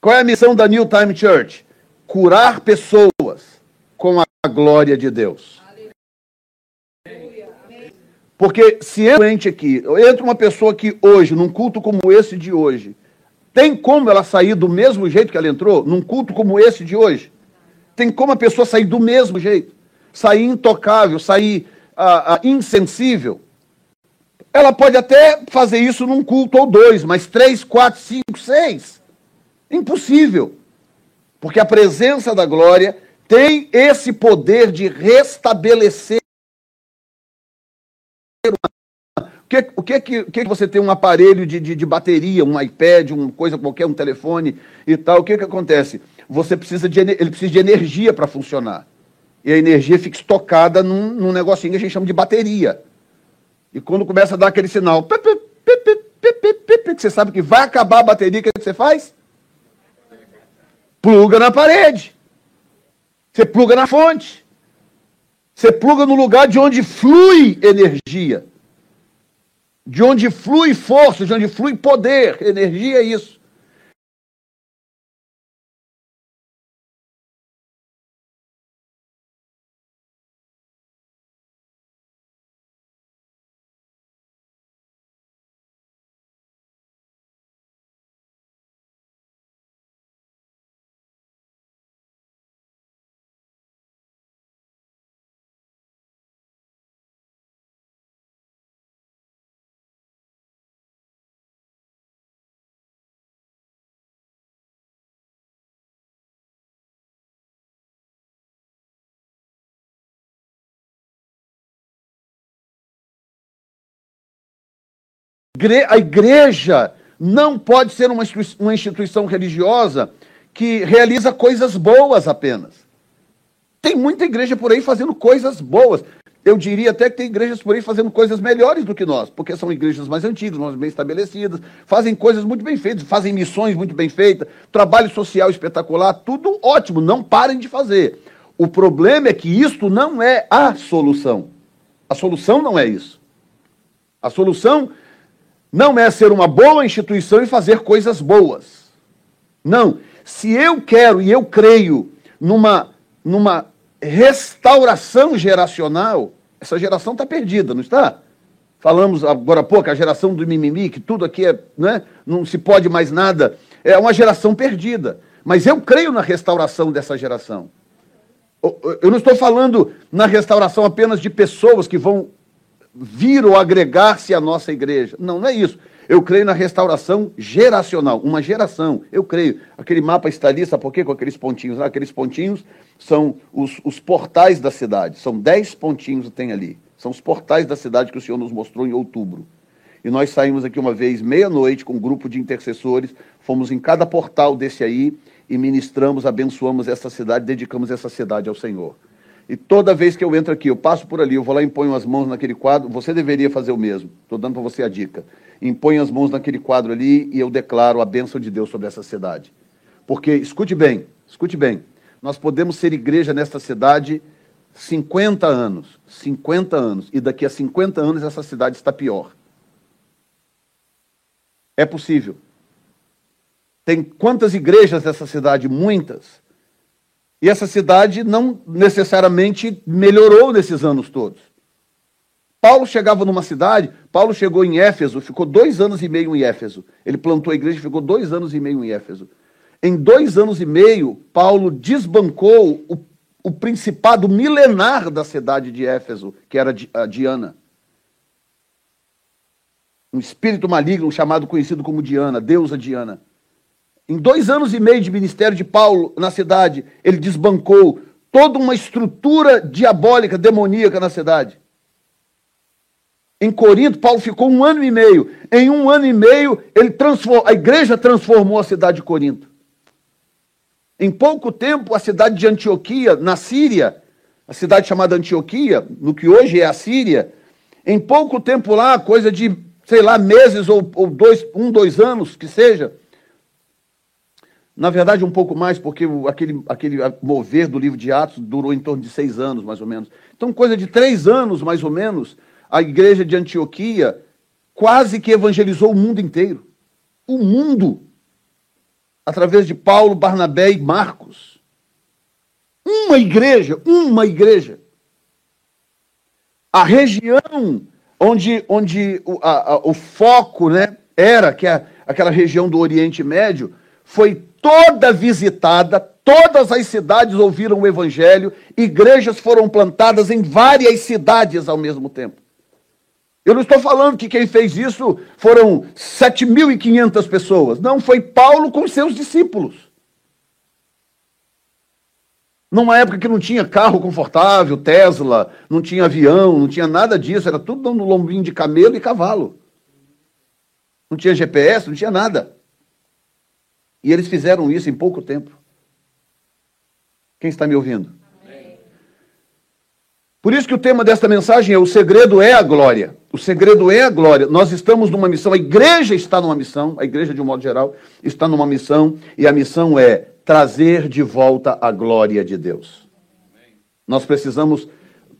[0.00, 1.64] Qual é a missão da New Time Church?
[2.06, 3.53] Curar pessoas
[4.04, 5.62] com a glória de Deus.
[8.36, 12.94] Porque se entra aqui, entra uma pessoa aqui hoje, num culto como esse de hoje,
[13.54, 16.94] tem como ela sair do mesmo jeito que ela entrou, num culto como esse de
[16.94, 17.32] hoje?
[17.96, 19.74] Tem como a pessoa sair do mesmo jeito?
[20.12, 23.40] Sair intocável, sair ah, ah, insensível?
[24.52, 29.00] Ela pode até fazer isso num culto ou dois, mas três, quatro, cinco, seis.
[29.70, 30.56] Impossível.
[31.40, 33.02] Porque a presença da glória
[33.34, 36.20] tem esse poder de restabelecer.
[38.46, 42.60] O que, o que, que, que você tem um aparelho de, de, de, bateria, um
[42.60, 45.18] iPad, uma coisa qualquer, um telefone e tal?
[45.18, 46.00] O que, que acontece?
[46.28, 48.86] Você precisa de, ele precisa de energia para funcionar.
[49.44, 52.82] E a energia fica estocada num, num negocinho que a gente chama de bateria.
[53.72, 58.40] E quando começa a dar aquele sinal, que você sabe que vai acabar a bateria,
[58.40, 59.12] o que você faz?
[61.02, 62.13] Pluga na parede.
[63.34, 64.44] Você pluga na fonte.
[65.54, 68.46] Você pluga no lugar de onde flui energia.
[69.84, 72.40] De onde flui força, de onde flui poder.
[72.40, 73.33] Energia é isso.
[115.88, 120.10] A igreja não pode ser uma instituição religiosa
[120.52, 122.84] que realiza coisas boas apenas.
[123.80, 126.04] Tem muita igreja por aí fazendo coisas boas.
[126.44, 129.56] Eu diria até que tem igrejas por aí fazendo coisas melhores do que nós, porque
[129.56, 133.94] são igrejas mais antigas, mais bem estabelecidas, fazem coisas muito bem feitas, fazem missões muito
[133.94, 138.18] bem feitas, trabalho social espetacular, tudo ótimo, não parem de fazer.
[138.58, 141.48] O problema é que isto não é a solução.
[142.08, 143.18] A solução não é isso.
[144.20, 144.90] A solução
[145.74, 148.84] não é ser uma boa instituição e fazer coisas boas.
[149.64, 149.98] Não.
[150.24, 152.90] Se eu quero e eu creio numa,
[153.24, 153.66] numa
[154.00, 158.18] restauração geracional, essa geração está perdida, não está?
[158.78, 162.56] Falamos agora há pouco, a geração do mimimi, que tudo aqui é, né, não se
[162.56, 163.58] pode mais nada.
[163.82, 165.18] É uma geração perdida.
[165.44, 167.68] Mas eu creio na restauração dessa geração.
[169.02, 172.28] Eu não estou falando na restauração apenas de pessoas que vão
[172.94, 175.16] vir ou agregar-se à nossa igreja.
[175.18, 175.78] Não, não é isso.
[176.08, 179.02] Eu creio na restauração geracional, uma geração.
[179.10, 179.60] Eu creio.
[179.76, 181.02] Aquele mapa está ali, sabe por quê?
[181.02, 181.86] Com aqueles pontinhos lá.
[181.86, 182.64] Aqueles pontinhos
[182.98, 185.18] são os, os portais da cidade.
[185.18, 186.78] São dez pontinhos que tem ali.
[186.98, 189.46] São os portais da cidade que o Senhor nos mostrou em outubro.
[190.04, 194.04] E nós saímos aqui uma vez, meia-noite, com um grupo de intercessores, fomos em cada
[194.04, 195.16] portal desse aí
[195.48, 198.96] e ministramos, abençoamos essa cidade, dedicamos essa cidade ao Senhor.
[199.48, 201.66] E toda vez que eu entro aqui, eu passo por ali, eu vou lá e
[201.66, 204.10] imponho as mãos naquele quadro, você deveria fazer o mesmo.
[204.22, 205.24] Estou dando para você a dica.
[205.60, 209.02] Imponho as mãos naquele quadro ali e eu declaro a bênção de Deus sobre essa
[209.02, 209.52] cidade.
[210.06, 211.82] Porque, escute bem, escute bem,
[212.22, 214.22] nós podemos ser igreja nesta cidade
[214.74, 219.32] 50 anos, 50 anos, e daqui a 50 anos essa cidade está pior.
[221.76, 222.36] É possível.
[223.84, 225.68] Tem quantas igrejas nessa cidade?
[225.68, 226.42] Muitas.
[227.44, 231.42] E essa cidade não necessariamente melhorou nesses anos todos.
[232.58, 236.86] Paulo chegava numa cidade, Paulo chegou em Éfeso, ficou dois anos e meio em Éfeso.
[237.04, 239.28] Ele plantou a igreja e ficou dois anos e meio em Éfeso.
[239.82, 243.04] Em dois anos e meio, Paulo desbancou o,
[243.42, 247.54] o principado milenar da cidade de Éfeso, que era a Diana.
[250.10, 253.20] Um espírito maligno chamado, conhecido como Diana, deusa Diana.
[254.08, 258.74] Em dois anos e meio de ministério de Paulo na cidade, ele desbancou toda uma
[258.74, 261.58] estrutura diabólica, demoníaca na cidade.
[263.40, 265.30] Em Corinto, Paulo ficou um ano e meio.
[265.50, 269.48] Em um ano e meio, ele transformou, a igreja transformou a cidade de Corinto.
[270.98, 274.02] Em pouco tempo, a cidade de Antioquia, na Síria,
[274.46, 277.32] a cidade chamada Antioquia, no que hoje é a Síria,
[277.86, 282.36] em pouco tempo lá, coisa de, sei lá, meses ou, ou dois, um, dois anos,
[282.36, 282.92] que seja,
[284.76, 288.80] na verdade, um pouco mais, porque aquele, aquele mover do livro de Atos durou em
[288.80, 290.10] torno de seis anos, mais ou menos.
[290.36, 292.36] Então, coisa de três anos, mais ou menos,
[292.68, 294.20] a igreja de Antioquia
[294.74, 296.66] quase que evangelizou o mundo inteiro.
[297.24, 298.02] O mundo.
[299.24, 301.62] Através de Paulo, Barnabé e Marcos.
[302.84, 304.80] Uma igreja, uma igreja.
[306.72, 307.86] A região
[308.18, 313.22] onde, onde o, a, a, o foco né, era, que é aquela região do Oriente
[313.22, 313.72] Médio,
[314.04, 321.68] foi toda visitada, todas as cidades ouviram o evangelho, igrejas foram plantadas em várias cidades
[321.68, 322.40] ao mesmo tempo.
[323.44, 327.80] Eu não estou falando que quem fez isso foram 7.500 pessoas.
[327.80, 329.74] Não, foi Paulo com seus discípulos.
[332.72, 337.46] Numa época que não tinha carro confortável, Tesla, não tinha avião, não tinha nada disso,
[337.46, 339.60] era tudo no lombinho de camelo e cavalo.
[341.10, 342.53] Não tinha GPS, não tinha nada.
[344.04, 345.50] E eles fizeram isso em pouco tempo.
[347.40, 348.12] Quem está me ouvindo?
[350.42, 353.16] Por isso que o tema desta mensagem é o segredo é a glória.
[353.32, 354.46] O segredo é a glória.
[354.46, 357.96] Nós estamos numa missão, a igreja está numa missão, a igreja de um modo geral
[358.22, 363.08] está numa missão, e a missão é trazer de volta a glória de Deus.
[364.06, 364.86] Nós precisamos,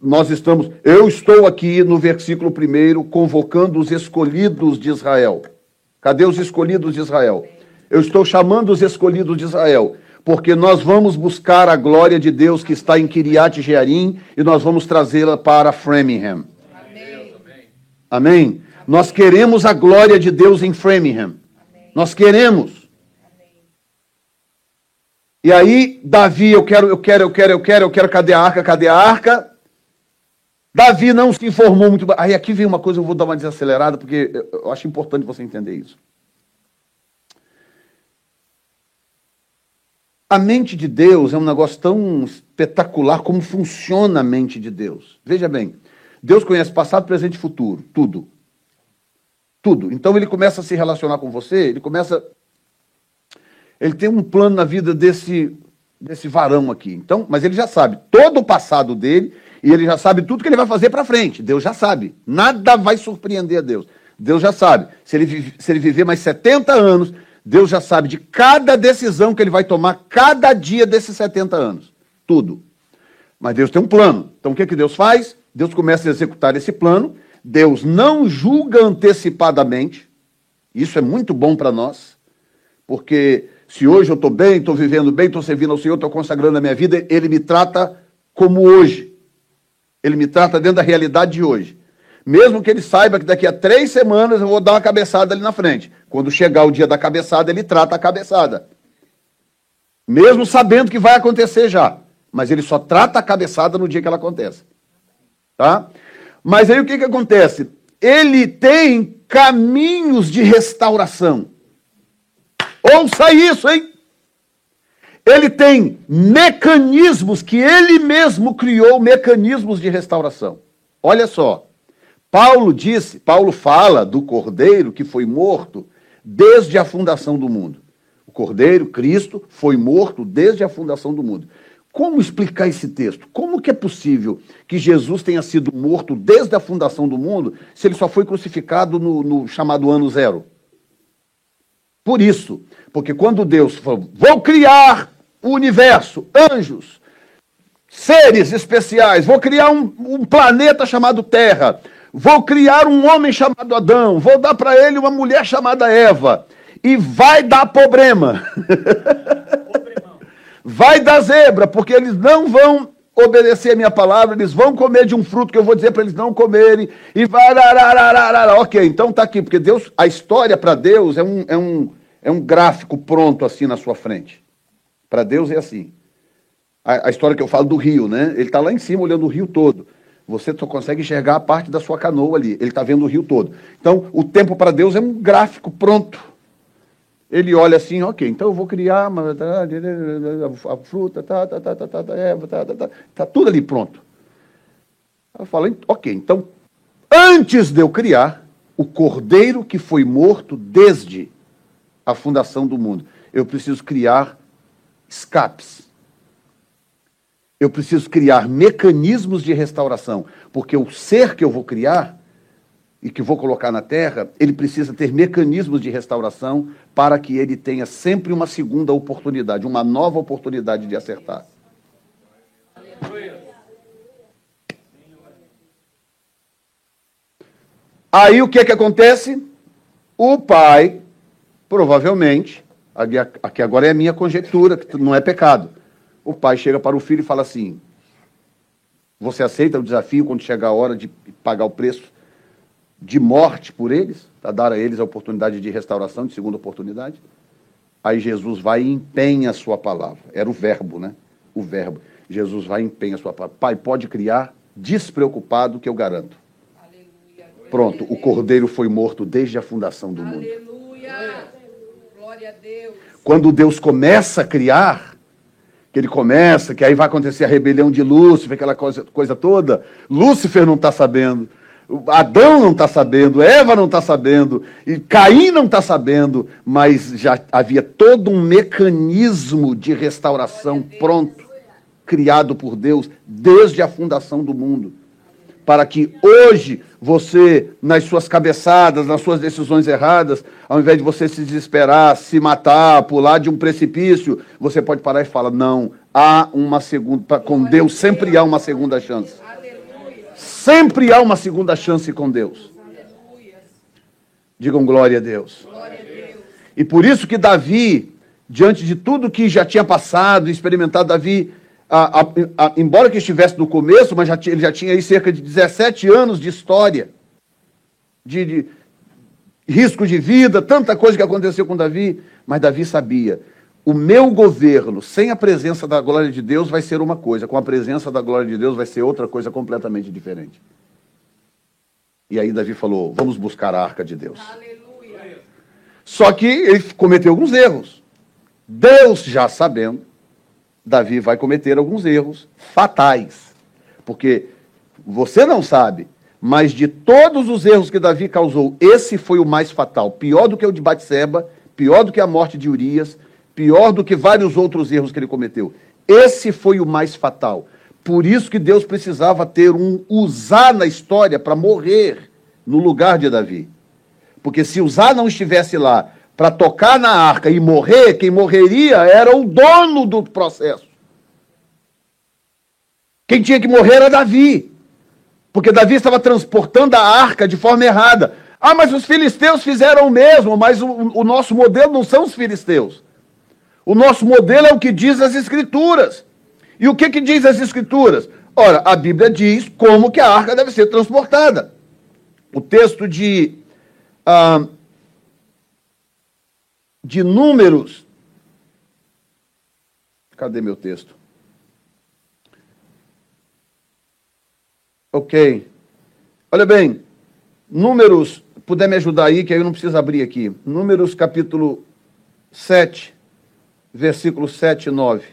[0.01, 5.43] nós estamos, eu estou aqui no versículo primeiro convocando os escolhidos de Israel.
[6.01, 7.47] Cadê os escolhidos de Israel?
[7.95, 12.64] Eu estou chamando os escolhidos de Israel, porque nós vamos buscar a glória de Deus
[12.64, 16.45] que está em Kiriat Jearim e nós vamos trazê-la para Framingham.
[16.74, 17.34] Amém.
[18.11, 18.62] Amém.
[18.84, 21.36] Nós queremos a glória de Deus em Framingham.
[21.95, 22.90] Nós queremos.
[25.45, 28.40] E aí, Davi, eu quero, eu quero, eu quero, eu quero, eu quero, cadê a
[28.40, 28.64] arca?
[28.64, 29.53] Cadê a arca?
[30.74, 32.07] Davi não se informou muito.
[32.18, 35.45] Aí aqui vem uma coisa, eu vou dar uma desacelerada, porque eu acho importante você
[35.45, 35.97] entender isso.
[40.29, 45.20] A mente de Deus é um negócio tão espetacular como funciona a mente de Deus.
[45.25, 45.77] Veja bem,
[46.22, 48.27] Deus conhece passado, presente e futuro, tudo.
[49.61, 49.93] Tudo.
[49.93, 52.25] Então ele começa a se relacionar com você, ele começa.
[53.79, 55.55] Ele tem um plano na vida desse,
[56.01, 56.95] desse varão aqui.
[56.95, 60.49] Então, mas ele já sabe todo o passado dele e ele já sabe tudo que
[60.49, 61.43] ele vai fazer para frente.
[61.43, 62.14] Deus já sabe.
[62.27, 63.87] Nada vai surpreender a Deus.
[64.18, 64.89] Deus já sabe.
[65.05, 67.12] Se ele, se ele viver mais 70 anos,
[67.45, 71.92] Deus já sabe de cada decisão que ele vai tomar cada dia desses 70 anos.
[72.26, 72.62] Tudo.
[73.38, 74.32] Mas Deus tem um plano.
[74.40, 75.36] Então o que, que Deus faz?
[75.55, 77.16] Deus começa a executar esse plano.
[77.45, 80.09] Deus não julga antecipadamente.
[80.74, 82.16] Isso é muito bom para nós.
[82.86, 86.57] Porque se hoje eu estou bem, estou vivendo bem, estou servindo ao Senhor, estou consagrando
[86.57, 87.99] a minha vida, Ele me trata
[88.32, 89.12] como hoje.
[90.03, 91.78] Ele me trata dentro da realidade de hoje.
[92.26, 95.42] Mesmo que ele saiba que daqui a três semanas eu vou dar uma cabeçada ali
[95.42, 95.92] na frente.
[96.14, 98.68] Quando chegar o dia da cabeçada, ele trata a cabeçada.
[100.06, 101.98] Mesmo sabendo que vai acontecer já.
[102.30, 104.62] Mas ele só trata a cabeçada no dia que ela acontece.
[105.56, 105.90] Tá?
[106.40, 107.68] Mas aí o que, que acontece?
[108.00, 111.46] Ele tem caminhos de restauração.
[112.80, 113.92] Ouça isso, hein?
[115.26, 120.60] Ele tem mecanismos que ele mesmo criou, mecanismos de restauração.
[121.02, 121.66] Olha só.
[122.30, 125.88] Paulo disse, Paulo fala do cordeiro que foi morto
[126.25, 127.83] desde a fundação do mundo.
[128.27, 131.49] O cordeiro, Cristo, foi morto desde a fundação do mundo.
[131.93, 133.29] Como explicar esse texto?
[133.33, 137.87] Como que é possível que Jesus tenha sido morto desde a fundação do mundo se
[137.87, 140.45] ele só foi crucificado no, no chamado ano zero?
[142.03, 142.62] Por isso,
[142.93, 147.01] porque quando Deus falou, vou criar o universo, anjos,
[147.89, 151.81] seres especiais, vou criar um, um planeta chamado Terra,
[152.16, 156.46] vou criar um homem chamado Adão, vou dar para ele uma mulher chamada Eva,
[156.82, 158.44] e vai dar problema.
[160.62, 165.14] vai dar zebra, porque eles não vão obedecer a minha palavra, eles vão comer de
[165.14, 167.52] um fruto que eu vou dizer para eles não comerem, e vai.
[168.58, 171.90] Ok, então tá aqui, porque Deus, a história para Deus é um, é, um,
[172.22, 174.42] é um gráfico pronto assim na sua frente.
[175.10, 175.92] Para Deus é assim.
[176.84, 178.34] A, a, história que eu falo do rio, né?
[178.36, 179.86] Ele está lá em cima olhando o rio todo.
[180.27, 182.53] Você só consegue enxergar a parte da sua canoa ali.
[182.53, 183.53] Ele está vendo o rio todo.
[183.79, 186.33] Então, o tempo para Deus é um gráfico pronto.
[187.31, 192.05] Ele olha assim, ok, então eu vou criar a fruta, tá, tá, tá, tá, tá,
[192.05, 194.01] tá, erva, tá, tá, tá, tá tudo ali pronto.
[195.37, 196.47] Eu falo, ok, então,
[197.11, 198.47] antes de eu criar
[198.77, 201.29] o cordeiro que foi morto desde
[202.07, 204.39] a fundação do mundo, eu preciso criar
[205.09, 205.89] escapes.
[207.64, 212.20] Eu preciso criar mecanismos de restauração, porque o ser que eu vou criar
[213.02, 217.56] e que vou colocar na terra, ele precisa ter mecanismos de restauração para que ele
[217.56, 221.46] tenha sempre uma segunda oportunidade, uma nova oportunidade de acertar.
[228.12, 229.42] Aí o que é que acontece?
[230.18, 231.00] O pai,
[231.66, 232.62] provavelmente,
[233.42, 235.70] Aqui agora é a minha conjectura, que não é pecado.
[236.25, 237.81] O pai chega para o filho e fala assim:
[239.20, 241.09] Você aceita o desafio quando chegar a hora de
[241.43, 242.12] pagar o preço
[243.01, 247.20] de morte por eles, para dar a eles a oportunidade de restauração, de segunda oportunidade?
[248.03, 250.22] Aí Jesus vai e empenha a sua palavra.
[250.33, 251.14] Era o verbo, né?
[251.55, 252.01] O verbo.
[252.29, 253.57] Jesus vai e empenha a sua palavra.
[253.61, 256.37] Pai, pode criar, despreocupado, que eu garanto.
[256.83, 257.47] Aleluia.
[257.70, 260.45] Pronto, o cordeiro foi morto desde a fundação do mundo.
[260.45, 260.75] Aleluia.
[263.22, 265.13] Quando Deus começa a criar,
[265.95, 269.84] que ele começa, que aí vai acontecer a rebelião de Lúcifer, aquela coisa, coisa toda,
[270.11, 271.49] Lúcifer não está sabendo,
[272.09, 277.38] Adão não está sabendo, Eva não está sabendo, e Caim não está sabendo, mas já
[277.53, 281.45] havia todo um mecanismo de restauração pronto,
[282.05, 285.03] criado por Deus desde a fundação do mundo
[285.64, 291.28] para que hoje você, nas suas cabeçadas, nas suas decisões erradas, ao invés de você
[291.28, 296.48] se desesperar, se matar, pular de um precipício, você pode parar e falar: não, há
[296.52, 299.34] uma segunda, com Deus sempre há uma segunda chance.
[300.34, 302.72] Sempre há uma segunda chance com Deus.
[304.58, 305.66] Digam glória a Deus.
[306.76, 308.12] E por isso que Davi,
[308.48, 311.52] diante de tudo que já tinha passado, experimentado, Davi
[311.97, 315.32] a, a, a, embora que estivesse no começo, mas já, ele já tinha aí cerca
[315.32, 317.11] de 17 anos de história,
[318.26, 318.66] de, de
[319.68, 323.40] risco de vida, tanta coisa que aconteceu com Davi, mas Davi sabia,
[323.84, 327.57] o meu governo sem a presença da glória de Deus vai ser uma coisa, com
[327.57, 330.61] a presença da glória de Deus vai ser outra coisa completamente diferente.
[332.28, 334.40] E aí Davi falou: vamos buscar a arca de Deus.
[334.51, 335.38] Aleluia.
[336.05, 338.03] Só que ele cometeu alguns erros.
[338.66, 340.03] Deus, já sabendo,
[340.85, 343.55] Davi vai cometer alguns erros fatais.
[344.05, 344.47] Porque
[345.07, 346.07] você não sabe,
[346.47, 350.11] Mas de todos os erros que Davi causou, esse foi o mais fatal.
[350.11, 353.16] Pior do que o de Batseba, pior do que a morte de Urias,
[353.55, 355.72] pior do que vários outros erros que ele cometeu.
[356.07, 357.66] Esse foi o mais fatal.
[358.05, 362.30] Por isso que Deus precisava ter um usar na história para morrer
[362.66, 363.66] no lugar de Davi.
[364.43, 369.37] Porque se Uzá não estivesse lá para tocar na arca e morrer, quem morreria era
[369.37, 370.87] o dono do processo.
[373.26, 374.72] Quem tinha que morrer era Davi.
[375.53, 378.35] Porque Davi estava transportando a arca de forma errada.
[378.61, 382.35] Ah, mas os filisteus fizeram o mesmo, mas o, o nosso modelo não são os
[382.35, 383.03] filisteus.
[383.87, 386.24] O nosso modelo é o que diz as Escrituras.
[386.80, 388.28] E o que, que diz as Escrituras?
[388.57, 391.72] Ora, a Bíblia diz como que a arca deve ser transportada.
[392.55, 393.55] O texto de,
[394.24, 394.64] ah,
[397.05, 398.07] de Números.
[400.36, 401.14] Cadê meu texto?
[405.12, 405.68] Ok.
[406.50, 407.02] Olha bem,
[407.70, 410.52] Números, puder me ajudar aí, que aí eu não preciso abrir aqui.
[410.64, 411.84] Números capítulo
[412.50, 413.14] 7,
[413.92, 415.26] versículos 7 e 9.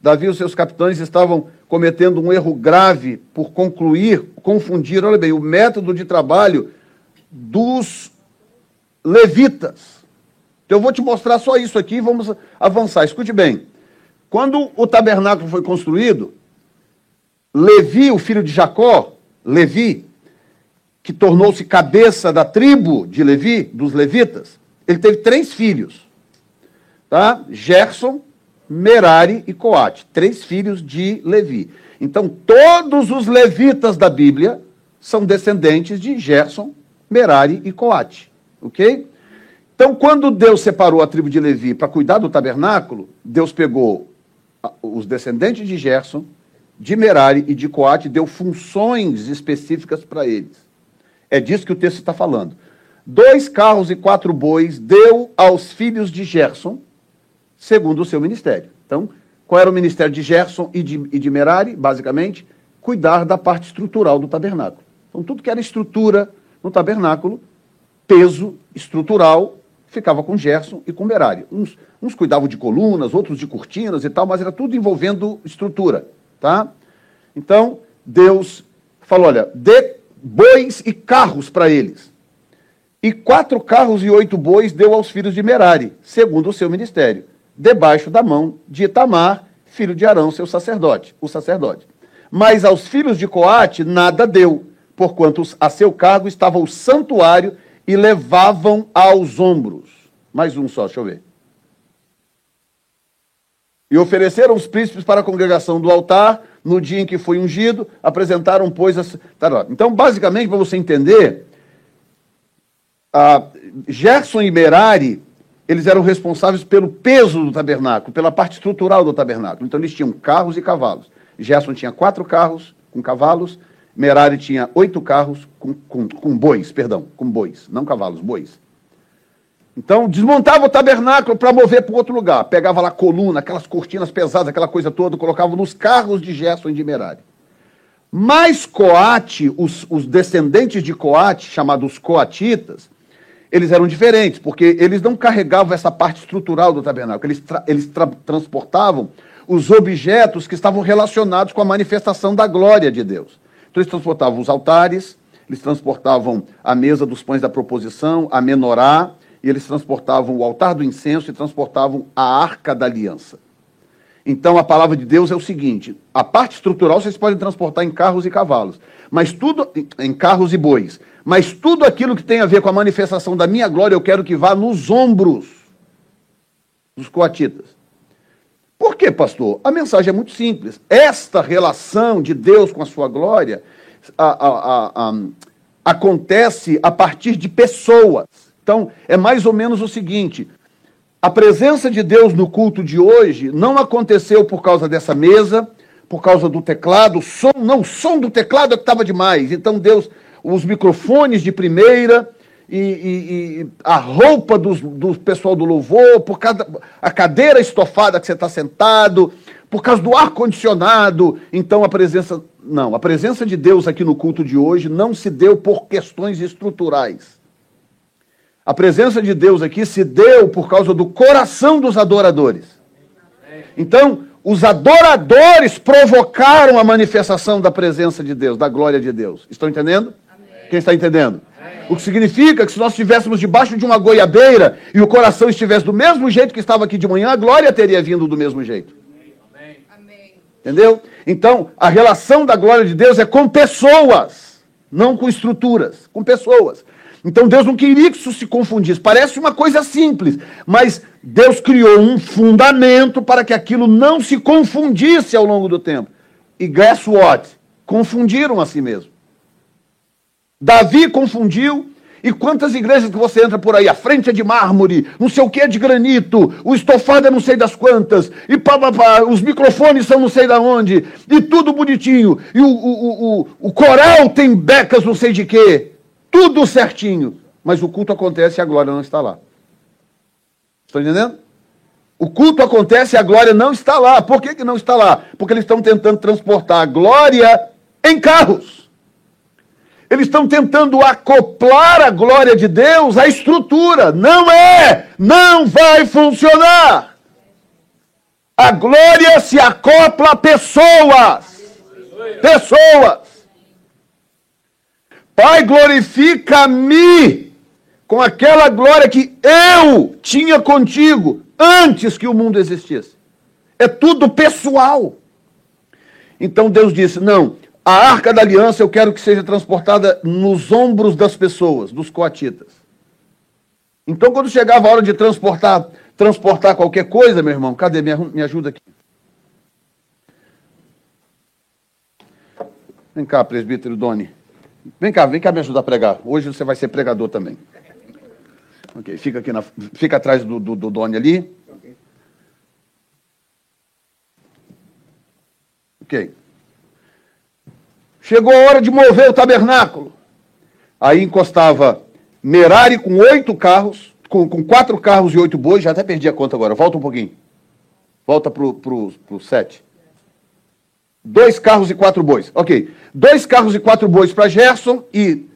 [0.00, 5.32] Davi e os seus capitães estavam cometendo um erro grave por concluir, confundir, olha bem,
[5.32, 6.72] o método de trabalho
[7.30, 8.10] dos
[9.04, 9.95] levitas.
[10.66, 13.04] Então eu vou te mostrar só isso aqui e vamos avançar.
[13.04, 13.66] Escute bem.
[14.28, 16.34] Quando o tabernáculo foi construído,
[17.54, 19.14] Levi, o filho de Jacó,
[19.44, 20.04] Levi,
[21.02, 26.06] que tornou-se cabeça da tribo de Levi, dos levitas, ele teve três filhos.
[27.08, 27.44] Tá?
[27.48, 28.20] Gerson,
[28.68, 31.70] Merari e Coate, três filhos de Levi.
[32.00, 34.60] Então, todos os levitas da Bíblia
[35.00, 36.74] são descendentes de Gerson,
[37.08, 38.30] Merari e Coate.
[38.60, 39.06] Ok?
[39.76, 44.08] Então, quando Deus separou a tribo de Levi para cuidar do tabernáculo, Deus pegou
[44.80, 46.24] os descendentes de Gerson,
[46.80, 50.66] de Merari e de Coate, deu funções específicas para eles.
[51.30, 52.56] É disso que o texto está falando.
[53.04, 56.78] Dois carros e quatro bois deu aos filhos de Gerson,
[57.58, 58.70] segundo o seu ministério.
[58.86, 59.10] Então,
[59.46, 62.46] qual era o ministério de Gerson e de, e de Merari, basicamente?
[62.80, 64.82] Cuidar da parte estrutural do tabernáculo.
[65.10, 66.30] Então, tudo que era estrutura
[66.62, 67.40] no tabernáculo,
[68.06, 69.55] peso estrutural,
[70.00, 71.46] ficava com Gerson e com Merari.
[71.50, 76.06] Uns, uns cuidavam de colunas, outros de cortinas e tal, mas era tudo envolvendo estrutura,
[76.40, 76.68] tá?
[77.34, 78.64] Então, Deus
[79.00, 82.12] falou, olha, dê bois e carros para eles.
[83.02, 87.24] E quatro carros e oito bois deu aos filhos de Merari, segundo o seu ministério
[87.56, 91.86] debaixo da mão de Itamar, filho de Arão, seu sacerdote, o sacerdote.
[92.30, 97.56] Mas aos filhos de Coate nada deu, porquanto a seu cargo estava o santuário
[97.86, 99.88] e levavam aos ombros.
[100.32, 101.22] Mais um só, deixa eu ver.
[103.90, 107.86] E ofereceram os príncipes para a congregação do altar no dia em que foi ungido,
[108.02, 109.16] apresentaram, pois, as...
[109.38, 111.46] Tá, então, basicamente, para você entender,
[113.86, 115.22] Gerson e Merari
[115.68, 119.66] eles eram responsáveis pelo peso do tabernáculo, pela parte estrutural do tabernáculo.
[119.66, 121.10] Então eles tinham carros e cavalos.
[121.38, 123.58] Gerson tinha quatro carros com cavalos,
[123.96, 128.58] Merari tinha oito carros com, com, com bois, perdão, com bois, não cavalos, bois.
[129.76, 132.44] Então desmontava o tabernáculo para mover para outro lugar.
[132.44, 136.74] Pegava lá coluna, aquelas cortinas pesadas, aquela coisa toda, colocava nos carros de Gerson e
[136.74, 137.20] de Merari.
[138.10, 142.88] Mas Coate, os, os descendentes de Coate, chamados coatitas,
[143.50, 147.86] eles eram diferentes, porque eles não carregavam essa parte estrutural do tabernáculo, eles, tra eles
[147.86, 149.10] tra transportavam
[149.46, 153.38] os objetos que estavam relacionados com a manifestação da glória de Deus.
[153.76, 159.12] Então, eles transportavam os altares, eles transportavam a mesa dos pães da proposição, a menorá,
[159.42, 163.38] e eles transportavam o altar do incenso e transportavam a arca da aliança.
[164.24, 167.90] Então, a palavra de Deus é o seguinte: a parte estrutural vocês podem transportar em
[167.90, 172.46] carros e cavalos, mas tudo em carros e bois, mas tudo aquilo que tem a
[172.46, 175.48] ver com a manifestação da minha glória, eu quero que vá nos ombros
[176.96, 177.75] dos coatitas.
[178.78, 179.60] Por quê, pastor?
[179.64, 180.80] A mensagem é muito simples.
[180.88, 183.62] Esta relação de Deus com a sua glória
[184.16, 185.14] a, a, a,
[185.84, 188.26] acontece a partir de pessoas.
[188.62, 190.48] Então, é mais ou menos o seguinte:
[191.22, 195.68] a presença de Deus no culto de hoje não aconteceu por causa dessa mesa,
[196.08, 199.50] por causa do teclado, o som, não, o som do teclado é que estava demais.
[199.50, 200.08] Então Deus
[200.42, 202.30] os microfones de primeira
[202.68, 206.66] e, e, e a roupa dos, do pessoal do louvor, por causa
[207.00, 209.32] a cadeira estofada que você está sentado,
[209.70, 211.38] por causa do ar condicionado.
[211.52, 215.30] Então a presença não, a presença de Deus aqui no culto de hoje não se
[215.30, 217.38] deu por questões estruturais.
[218.64, 222.64] A presença de Deus aqui se deu por causa do coração dos adoradores.
[223.76, 229.46] Então, os adoradores provocaram a manifestação da presença de Deus, da glória de Deus.
[229.48, 230.12] Estão entendendo?
[230.68, 231.40] Quem está entendendo?
[231.88, 235.84] O que significa que se nós estivéssemos debaixo de uma goiabeira e o coração estivesse
[235.84, 238.94] do mesmo jeito que estava aqui de manhã, a glória teria vindo do mesmo jeito.
[240.60, 241.00] Entendeu?
[241.24, 244.60] Então, a relação da glória de Deus é com pessoas,
[244.90, 246.84] não com estruturas, com pessoas.
[247.26, 249.00] Então Deus não queria que isso se confundisse.
[249.00, 255.36] Parece uma coisa simples, mas Deus criou um fundamento para que aquilo não se confundisse
[255.36, 256.08] ao longo do tempo.
[256.58, 257.48] E guess what?
[257.84, 259.10] Confundiram a si mesmo.
[260.60, 261.90] Davi confundiu.
[262.24, 263.88] E quantas igrejas que você entra por aí?
[263.88, 267.30] A frente é de mármore, não sei o que é de granito, o estofado é
[267.30, 271.04] não sei das quantas, e pá, pá, pá, os microfones são não sei da onde,
[271.30, 275.92] e tudo bonitinho, e o, o, o, o coral tem becas não sei de quê,
[276.28, 277.38] tudo certinho.
[277.66, 279.38] Mas o culto acontece e a glória não está lá.
[280.86, 281.34] Estão entendendo?
[282.16, 284.22] O culto acontece e a glória não está lá.
[284.22, 285.24] Por que, que não está lá?
[285.36, 287.68] Porque eles estão tentando transportar a glória
[288.04, 288.75] em carros.
[290.08, 294.12] Eles estão tentando acoplar a glória de Deus à estrutura.
[294.12, 295.08] Não é!
[295.18, 297.16] Não vai funcionar!
[298.56, 301.62] A glória se acopla a pessoas.
[302.40, 303.46] Pessoas.
[305.34, 307.52] Pai, glorifica-me
[308.06, 313.16] com aquela glória que eu tinha contigo antes que o mundo existisse.
[313.78, 315.14] É tudo pessoal.
[316.40, 317.56] Então Deus disse: Não,
[317.86, 322.66] a arca da aliança eu quero que seja transportada nos ombros das pessoas, dos coatitas.
[324.04, 328.02] Então, quando chegava a hora de transportar, transportar qualquer coisa, meu irmão, cadê?
[328.02, 328.80] Me, ajuda aqui.
[333.14, 334.34] Vem cá, presbítero Doni.
[334.98, 336.18] Vem cá, vem cá me ajudar a pregar.
[336.24, 337.56] Hoje você vai ser pregador também.
[338.96, 339.62] Ok, fica aqui na,
[339.94, 341.56] fica atrás do, do, do Doni ali.
[346.02, 346.34] Ok.
[348.26, 350.12] Chegou a hora de mover o tabernáculo.
[351.00, 352.02] Aí encostava
[352.42, 356.32] Merari com oito carros, com, com quatro carros e oito bois, já até perdi a
[356.32, 356.74] conta agora.
[356.74, 357.30] Volta um pouquinho.
[358.26, 359.84] Volta para o sete.
[361.24, 362.50] Dois carros e quatro bois.
[362.52, 362.92] Ok.
[363.14, 365.46] Dois carros e quatro bois para Gerson e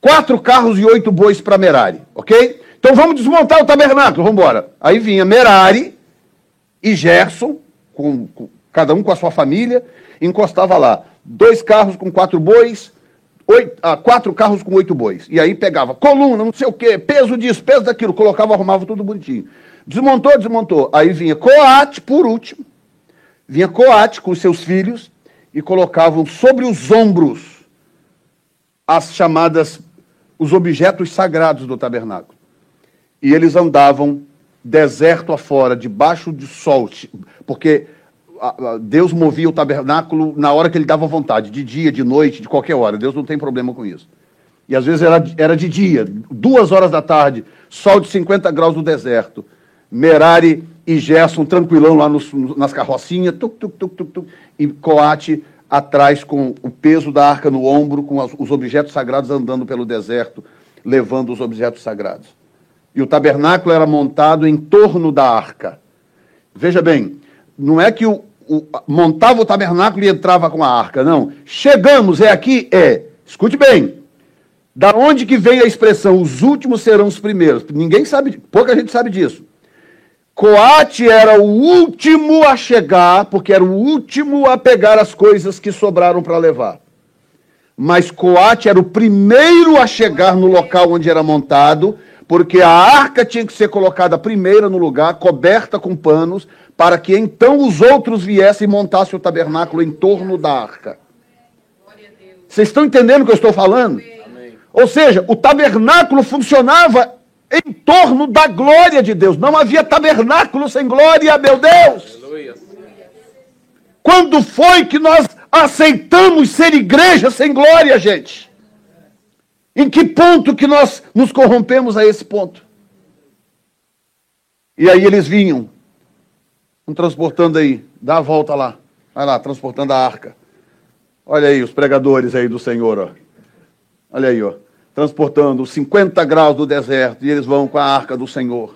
[0.00, 2.00] quatro carros e oito bois para Merari.
[2.14, 2.62] Ok?
[2.78, 4.70] Então vamos desmontar o tabernáculo, vamos embora.
[4.80, 5.98] Aí vinha Merari
[6.80, 7.56] e Gerson,
[7.92, 9.84] com, com, cada um com a sua família,
[10.20, 12.90] encostava lá dois carros com quatro bois,
[13.46, 15.26] oito, ah, quatro carros com oito bois.
[15.30, 19.04] E aí pegava coluna, não sei o quê, peso disso, peso daquilo, colocava, arrumava tudo
[19.04, 19.46] bonitinho.
[19.86, 20.90] Desmontou, desmontou.
[20.92, 22.64] Aí vinha Coate, por último,
[23.46, 25.10] vinha Coate com seus filhos
[25.52, 27.58] e colocavam sobre os ombros
[28.86, 29.80] as chamadas,
[30.38, 32.38] os objetos sagrados do tabernáculo.
[33.20, 34.22] E eles andavam
[34.64, 36.88] deserto afora, debaixo de sol,
[37.44, 37.86] porque
[38.80, 42.48] Deus movia o tabernáculo na hora que ele dava vontade, de dia, de noite, de
[42.48, 42.96] qualquer hora.
[42.96, 44.08] Deus não tem problema com isso.
[44.68, 48.76] E às vezes era, era de dia, duas horas da tarde, sol de 50 graus
[48.76, 49.44] no deserto.
[49.90, 54.26] Merari e Gerson tranquilão lá nos, nas carrocinhas, tuc, tuc, tuc, tuc, tuc,
[54.58, 59.30] e Coate atrás com o peso da arca no ombro, com as, os objetos sagrados
[59.30, 60.42] andando pelo deserto,
[60.84, 62.28] levando os objetos sagrados.
[62.94, 65.80] E o tabernáculo era montado em torno da arca.
[66.54, 67.20] Veja bem,
[67.56, 71.32] não é que o, o, montava o tabernáculo e entrava com a arca, não.
[71.44, 73.02] Chegamos, é aqui, é.
[73.26, 73.98] Escute bem.
[74.74, 77.64] Da onde que vem a expressão os últimos serão os primeiros?
[77.72, 79.44] Ninguém sabe, pouca gente sabe disso.
[80.34, 85.72] Coate era o último a chegar, porque era o último a pegar as coisas que
[85.72, 86.80] sobraram para levar.
[87.76, 93.24] Mas Coate era o primeiro a chegar no local onde era montado, porque a arca
[93.24, 98.22] tinha que ser colocada primeira no lugar, coberta com panos, para que então os outros
[98.22, 100.98] viessem e montassem o tabernáculo em torno da arca.
[102.46, 104.02] Vocês estão entendendo o que eu estou falando?
[104.72, 107.14] Ou seja, o tabernáculo funcionava
[107.50, 109.38] em torno da glória de Deus.
[109.38, 112.18] Não havia tabernáculo sem glória, meu Deus.
[114.02, 118.47] Quando foi que nós aceitamos ser igreja sem glória, gente?
[119.78, 122.62] Em que ponto que nós nos corrompemos a esse ponto?
[124.76, 125.70] E aí eles vinham
[126.88, 128.78] Vamos transportando aí, dá a volta lá.
[129.14, 130.34] Vai lá, transportando a arca.
[131.26, 133.10] Olha aí os pregadores aí do Senhor, ó.
[134.10, 134.54] Olha aí, ó.
[134.94, 138.74] Transportando 50 graus do deserto e eles vão com a arca do Senhor.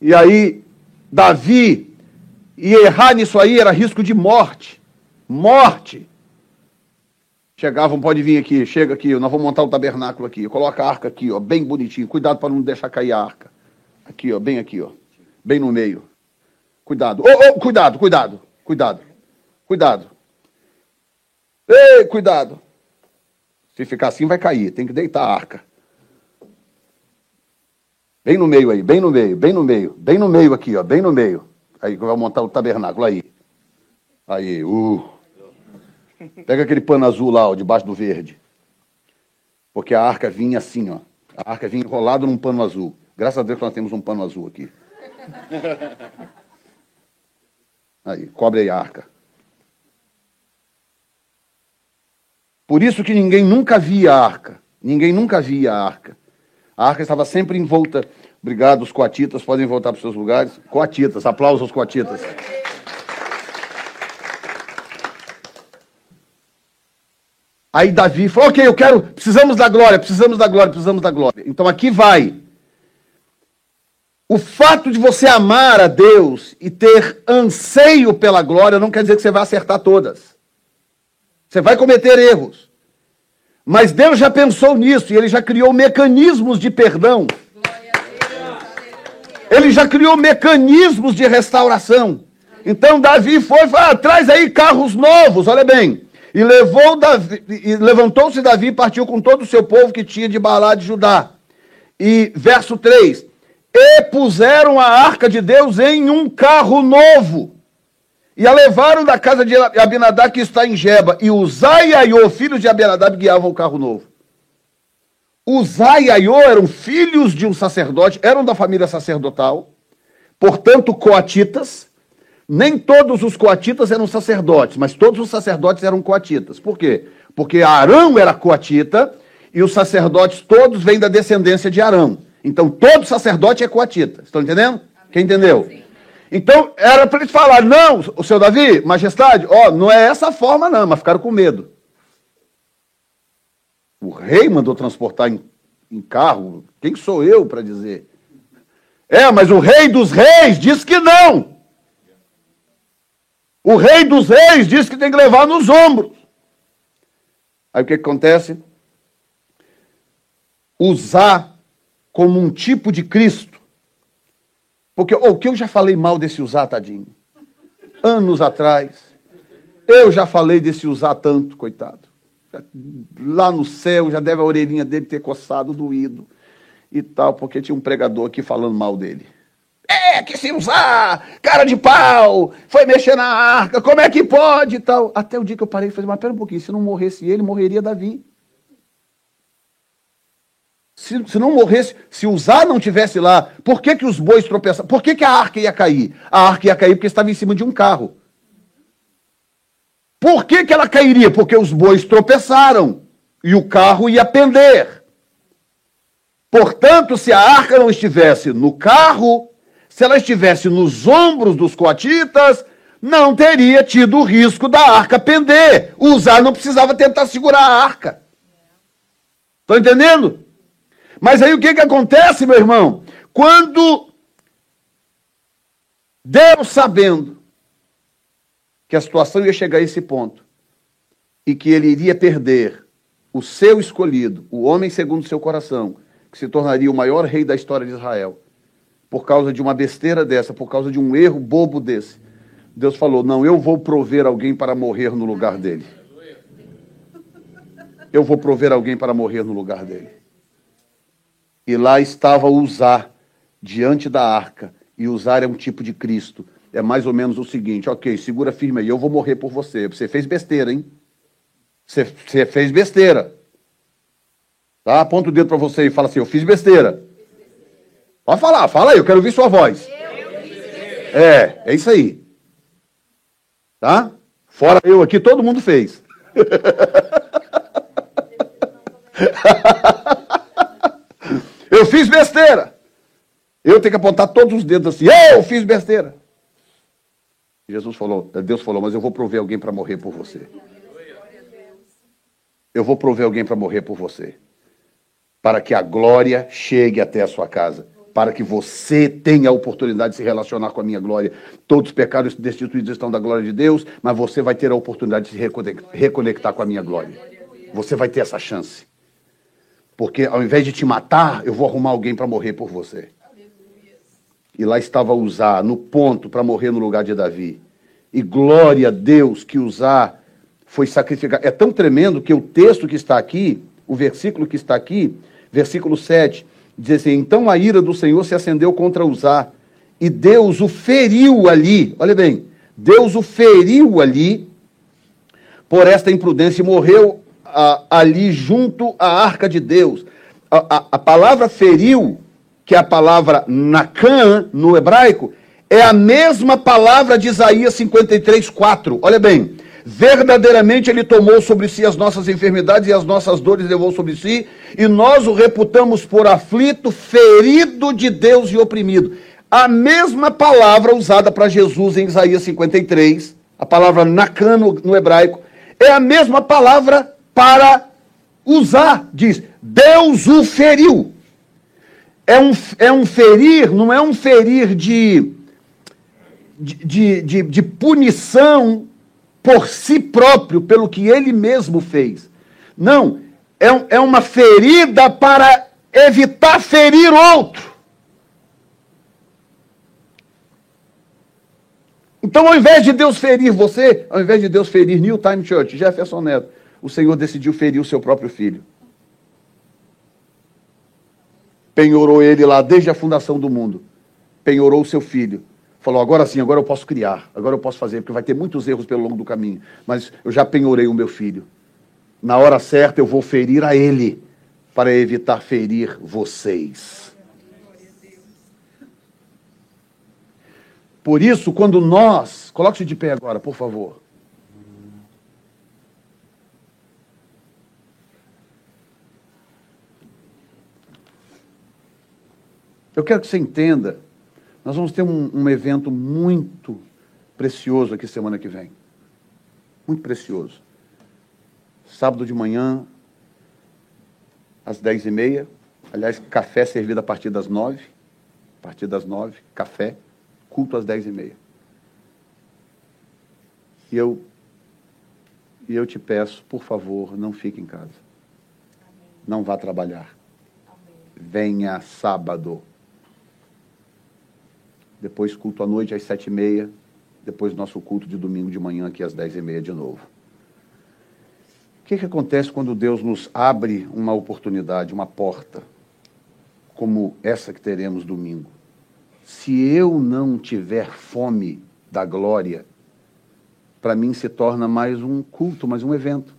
[0.00, 0.64] E aí,
[1.12, 1.94] Davi,
[2.56, 4.80] e errar nisso aí era risco de morte.
[5.28, 6.08] Morte.
[7.58, 10.48] Chegavam, pode vir aqui, chega aqui, nós vamos montar o tabernáculo aqui.
[10.48, 12.06] Coloca a arca aqui, ó, bem bonitinho.
[12.06, 13.50] Cuidado para não deixar cair a arca.
[14.04, 14.90] Aqui, ó, bem aqui, ó
[15.46, 16.02] bem no meio.
[16.84, 17.22] Cuidado.
[17.24, 19.00] Oh, oh, cuidado, cuidado, cuidado.
[19.64, 20.10] Cuidado.
[21.68, 22.60] Ei, cuidado.
[23.76, 24.72] Se ficar assim, vai cair.
[24.72, 25.64] Tem que deitar a arca.
[28.24, 30.82] Bem no meio aí, bem no meio, bem no meio, bem no meio aqui, ó,
[30.82, 31.48] bem no meio.
[31.80, 33.22] Aí vai montar o tabernáculo aí.
[34.26, 35.15] Aí, uh.
[36.46, 38.38] Pega aquele pano azul lá, ó, debaixo do verde.
[39.72, 41.00] Porque a arca vinha assim, ó.
[41.36, 42.96] A arca vinha enrolada num pano azul.
[43.16, 44.70] Graças a Deus que nós temos um pano azul aqui.
[48.04, 49.08] Aí, cobre aí a arca.
[52.66, 54.62] Por isso que ninguém nunca via a arca.
[54.82, 56.16] Ninguém nunca via a arca.
[56.76, 58.04] A arca estava sempre envolta.
[58.42, 60.60] Obrigado, os coatitas podem voltar para os seus lugares.
[60.70, 62.20] Coatitas, aplausos aos coatitas.
[67.76, 71.44] Aí Davi falou: Ok, eu quero, precisamos da glória, precisamos da glória, precisamos da glória.
[71.46, 72.34] Então aqui vai.
[74.26, 79.16] O fato de você amar a Deus e ter anseio pela glória não quer dizer
[79.16, 80.34] que você vai acertar todas.
[81.50, 82.70] Você vai cometer erros.
[83.62, 87.26] Mas Deus já pensou nisso e ele já criou mecanismos de perdão.
[89.50, 92.24] Ele já criou mecanismos de restauração.
[92.64, 96.05] Então Davi foi e falou: ah, traz aí carros novos, olha bem.
[96.36, 100.28] E levou Davi, e levantou-se Davi e partiu com todo o seu povo que tinha
[100.28, 101.30] de Balá de Judá.
[101.98, 103.24] E verso 3:
[103.72, 107.56] E puseram a arca de Deus em um carro novo.
[108.36, 111.16] E a levaram da casa de Abinadab, que está em Geba.
[111.22, 114.06] E Uzai e filhos de Abinadab, guiavam o carro novo.
[115.46, 119.70] Uzai e eram filhos de um sacerdote, eram da família sacerdotal,
[120.38, 121.85] portanto, coatitas.
[122.48, 126.60] Nem todos os coatitas eram sacerdotes, mas todos os sacerdotes eram coatitas.
[126.60, 127.08] Por quê?
[127.34, 129.14] Porque Arão era coatita
[129.52, 132.18] e os sacerdotes todos vêm da descendência de Arão.
[132.44, 134.22] Então, todo sacerdote é coatita.
[134.22, 134.80] Estão entendendo?
[135.10, 135.66] Quem entendeu?
[135.68, 135.82] Sim.
[136.30, 140.68] Então, era para eles falar, não, o seu Davi, majestade, ó, não é essa forma
[140.68, 141.70] não, mas ficaram com medo.
[144.00, 145.42] O rei mandou transportar em,
[145.90, 148.08] em carro, quem sou eu para dizer?
[149.08, 151.55] É, mas o rei dos reis diz que não.
[153.66, 156.12] O rei dos reis diz que tem que levar nos ombros.
[157.72, 158.62] Aí o que, que acontece?
[160.78, 161.58] Usar
[162.12, 163.56] como um tipo de Cristo
[164.96, 167.06] porque oh, o que eu já falei mal desse usar, tadinho?
[168.02, 169.14] Anos atrás.
[169.86, 172.08] Eu já falei desse usar tanto, coitado.
[173.20, 176.26] Lá no céu já deve a orelhinha dele ter coçado, doído
[176.90, 179.26] e tal, porque tinha um pregador aqui falando mal dele.
[179.88, 184.76] É, que se usar, cara de pau, foi mexer na arca, como é que pode
[184.76, 185.12] e tal.
[185.14, 187.28] Até o dia que eu parei e falei, mas pera um pouquinho, se não morresse
[187.28, 188.24] ele, morreria Davi.
[190.96, 194.88] Se, se não morresse, se usar não tivesse lá, por que, que os bois tropeçaram?
[194.88, 196.16] Por que, que a arca ia cair?
[196.30, 198.16] A arca ia cair porque estava em cima de um carro.
[200.18, 201.30] Por que, que ela cairia?
[201.30, 203.02] Porque os bois tropeçaram
[203.44, 205.04] e o carro ia pender.
[206.50, 209.50] Portanto, se a arca não estivesse no carro,
[209.96, 212.62] se ela estivesse nos ombros dos coatitas,
[213.00, 215.94] não teria tido o risco da arca pender.
[215.96, 218.22] O usar não precisava tentar segurar a arca.
[219.62, 220.44] Estão entendendo?
[221.18, 223.04] Mas aí o que, que acontece, meu irmão?
[223.32, 224.12] Quando
[226.22, 227.42] Deus sabendo
[228.86, 230.44] que a situação ia chegar a esse ponto
[231.46, 232.86] e que ele iria perder
[233.32, 235.96] o seu escolhido, o homem segundo seu coração,
[236.30, 238.42] que se tornaria o maior rei da história de Israel,
[239.08, 242.18] por causa de uma besteira dessa, por causa de um erro bobo desse,
[242.74, 245.86] Deus falou: Não, eu vou prover alguém para morrer no lugar dele.
[248.12, 250.08] Eu vou prover alguém para morrer no lugar dele.
[251.66, 253.10] E lá estava Uzá
[253.60, 254.72] diante da arca.
[254.96, 256.46] E Uzá é um tipo de Cristo.
[256.72, 259.88] É mais ou menos o seguinte: ok, segura firme aí, eu vou morrer por você.
[259.88, 260.84] Você fez besteira, hein?
[261.86, 263.34] Você, você fez besteira.
[264.84, 265.00] Tá?
[265.00, 267.02] Aponta o dedo para você e fala assim: eu fiz besteira.
[268.26, 269.88] Pode falar, fala aí, eu quero ouvir sua voz.
[271.14, 272.20] É, é isso aí.
[273.78, 274.10] Tá?
[274.48, 276.02] Fora eu aqui, todo mundo fez.
[281.68, 282.74] Eu fiz besteira.
[283.62, 285.06] Eu tenho que apontar todos os dedos assim.
[285.32, 286.14] Eu fiz besteira.
[287.68, 290.48] Jesus falou, Deus falou, mas eu vou prover alguém para morrer por você.
[292.72, 294.36] Eu vou prover alguém para morrer por você.
[295.42, 297.86] Para que a glória chegue até a sua casa.
[298.16, 301.32] Para que você tenha a oportunidade de se relacionar com a minha glória.
[301.68, 305.26] Todos os pecados destituídos estão da glória de Deus, mas você vai ter a oportunidade
[305.26, 305.50] de se
[305.92, 307.20] reconectar com a minha glória.
[307.74, 308.86] Você vai ter essa chance.
[309.98, 313.10] Porque ao invés de te matar, eu vou arrumar alguém para morrer por você.
[314.58, 317.60] E lá estava Usar, no ponto para morrer no lugar de Davi.
[318.10, 320.24] E glória a Deus que Usar
[320.64, 321.46] foi sacrificado.
[321.46, 325.14] É tão tremendo que o texto que está aqui, o versículo que está aqui,
[325.52, 326.46] versículo 7,
[326.78, 329.48] diz assim: Então a ira do Senhor se acendeu contra Uzá,
[330.00, 331.94] e Deus o feriu ali.
[331.98, 332.44] Olha bem,
[332.76, 334.48] Deus o feriu ali
[335.68, 340.04] por esta imprudência e morreu ah, ali junto à arca de Deus.
[340.50, 342.20] A, a, a palavra feriu,
[342.64, 345.32] que é a palavra nacan no hebraico,
[345.68, 348.98] é a mesma palavra de Isaías 53, 4.
[349.02, 349.55] Olha bem,
[349.88, 354.44] verdadeiramente ele tomou sobre si as nossas enfermidades e as nossas dores levou sobre si,
[354.76, 359.12] e nós o reputamos por aflito, ferido de Deus e oprimido.
[359.48, 365.40] A mesma palavra usada para Jesus em Isaías 53, a palavra nacan no, hebraico,
[365.78, 367.86] é a mesma palavra para
[368.44, 371.12] usar, diz, Deus o feriu.
[372.26, 375.30] É um, é um ferir, não é um ferir de,
[376.58, 378.88] de, de, de punição
[379.46, 382.28] por si próprio, pelo que ele mesmo fez.
[382.76, 383.20] Não,
[383.60, 387.72] é, é uma ferida para evitar ferir outro.
[392.20, 395.78] Então, ao invés de Deus ferir você, ao invés de Deus ferir New Time Church,
[395.78, 396.48] Jefferson Neto,
[396.82, 398.64] o Senhor decidiu ferir o seu próprio filho.
[401.72, 403.84] Penhorou ele lá desde a fundação do mundo.
[404.42, 405.44] Penhorou o seu filho.
[405.86, 408.66] Falou: agora sim, agora eu posso criar, agora eu posso fazer, porque vai ter muitos
[408.66, 409.62] erros pelo longo do caminho.
[409.86, 411.46] Mas eu já penhorei o meu filho.
[412.20, 414.20] Na hora certa eu vou ferir a ele,
[414.74, 417.14] para evitar ferir vocês.
[421.04, 422.50] Por isso, quando nós.
[422.50, 424.02] Coloque-se de pé agora, por favor.
[432.96, 434.04] Eu quero que você entenda.
[434.66, 436.82] Nós vamos ter um, um evento muito
[437.36, 438.72] precioso aqui semana que vem.
[439.86, 440.60] Muito precioso.
[441.86, 442.84] Sábado de manhã,
[444.64, 445.46] às dez e meia.
[445.92, 447.80] Aliás, café servido a partir das nove.
[448.58, 449.96] A partir das nove, café
[450.50, 451.36] culto às dez e meia.
[453.92, 454.20] E eu,
[455.68, 457.94] e eu te peço, por favor, não fique em casa.
[458.82, 459.10] Amém.
[459.28, 460.12] Não vá trabalhar.
[460.66, 460.96] Amém.
[461.14, 462.64] Venha sábado.
[465.08, 466.68] Depois culto à noite às sete e meia.
[467.24, 470.00] Depois nosso culto de domingo de manhã aqui às dez e meia de novo.
[471.82, 475.62] O que, que acontece quando Deus nos abre uma oportunidade, uma porta,
[476.74, 478.56] como essa que teremos domingo?
[479.26, 482.64] se eu não tiver fome da glória,
[483.82, 486.32] para mim se torna mais um culto, mais um evento.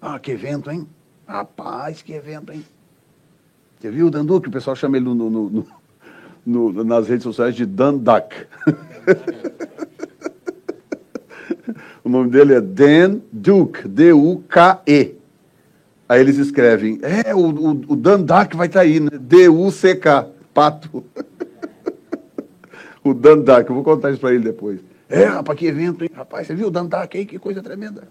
[0.00, 0.88] Ah, que evento, hein?
[1.24, 2.64] Rapaz, que evento, hein?
[3.78, 4.48] Você viu o Danduque?
[4.48, 5.66] O pessoal chama ele no, no, no,
[6.84, 8.34] nas redes sociais de Danduck.
[12.04, 15.14] o nome dele é Dan Duke, D-U-K-E.
[16.08, 19.10] Aí eles escrevem, é, o, o, o Danduck vai estar tá aí, né?
[19.20, 21.04] D-U-C-K, pato.
[23.04, 24.80] o Dandak, eu vou contar isso para ele depois.
[25.08, 26.10] É, rapaz, que evento, hein?
[26.12, 27.24] Rapaz, você viu o Dandak aí?
[27.24, 28.08] Que coisa tremenda.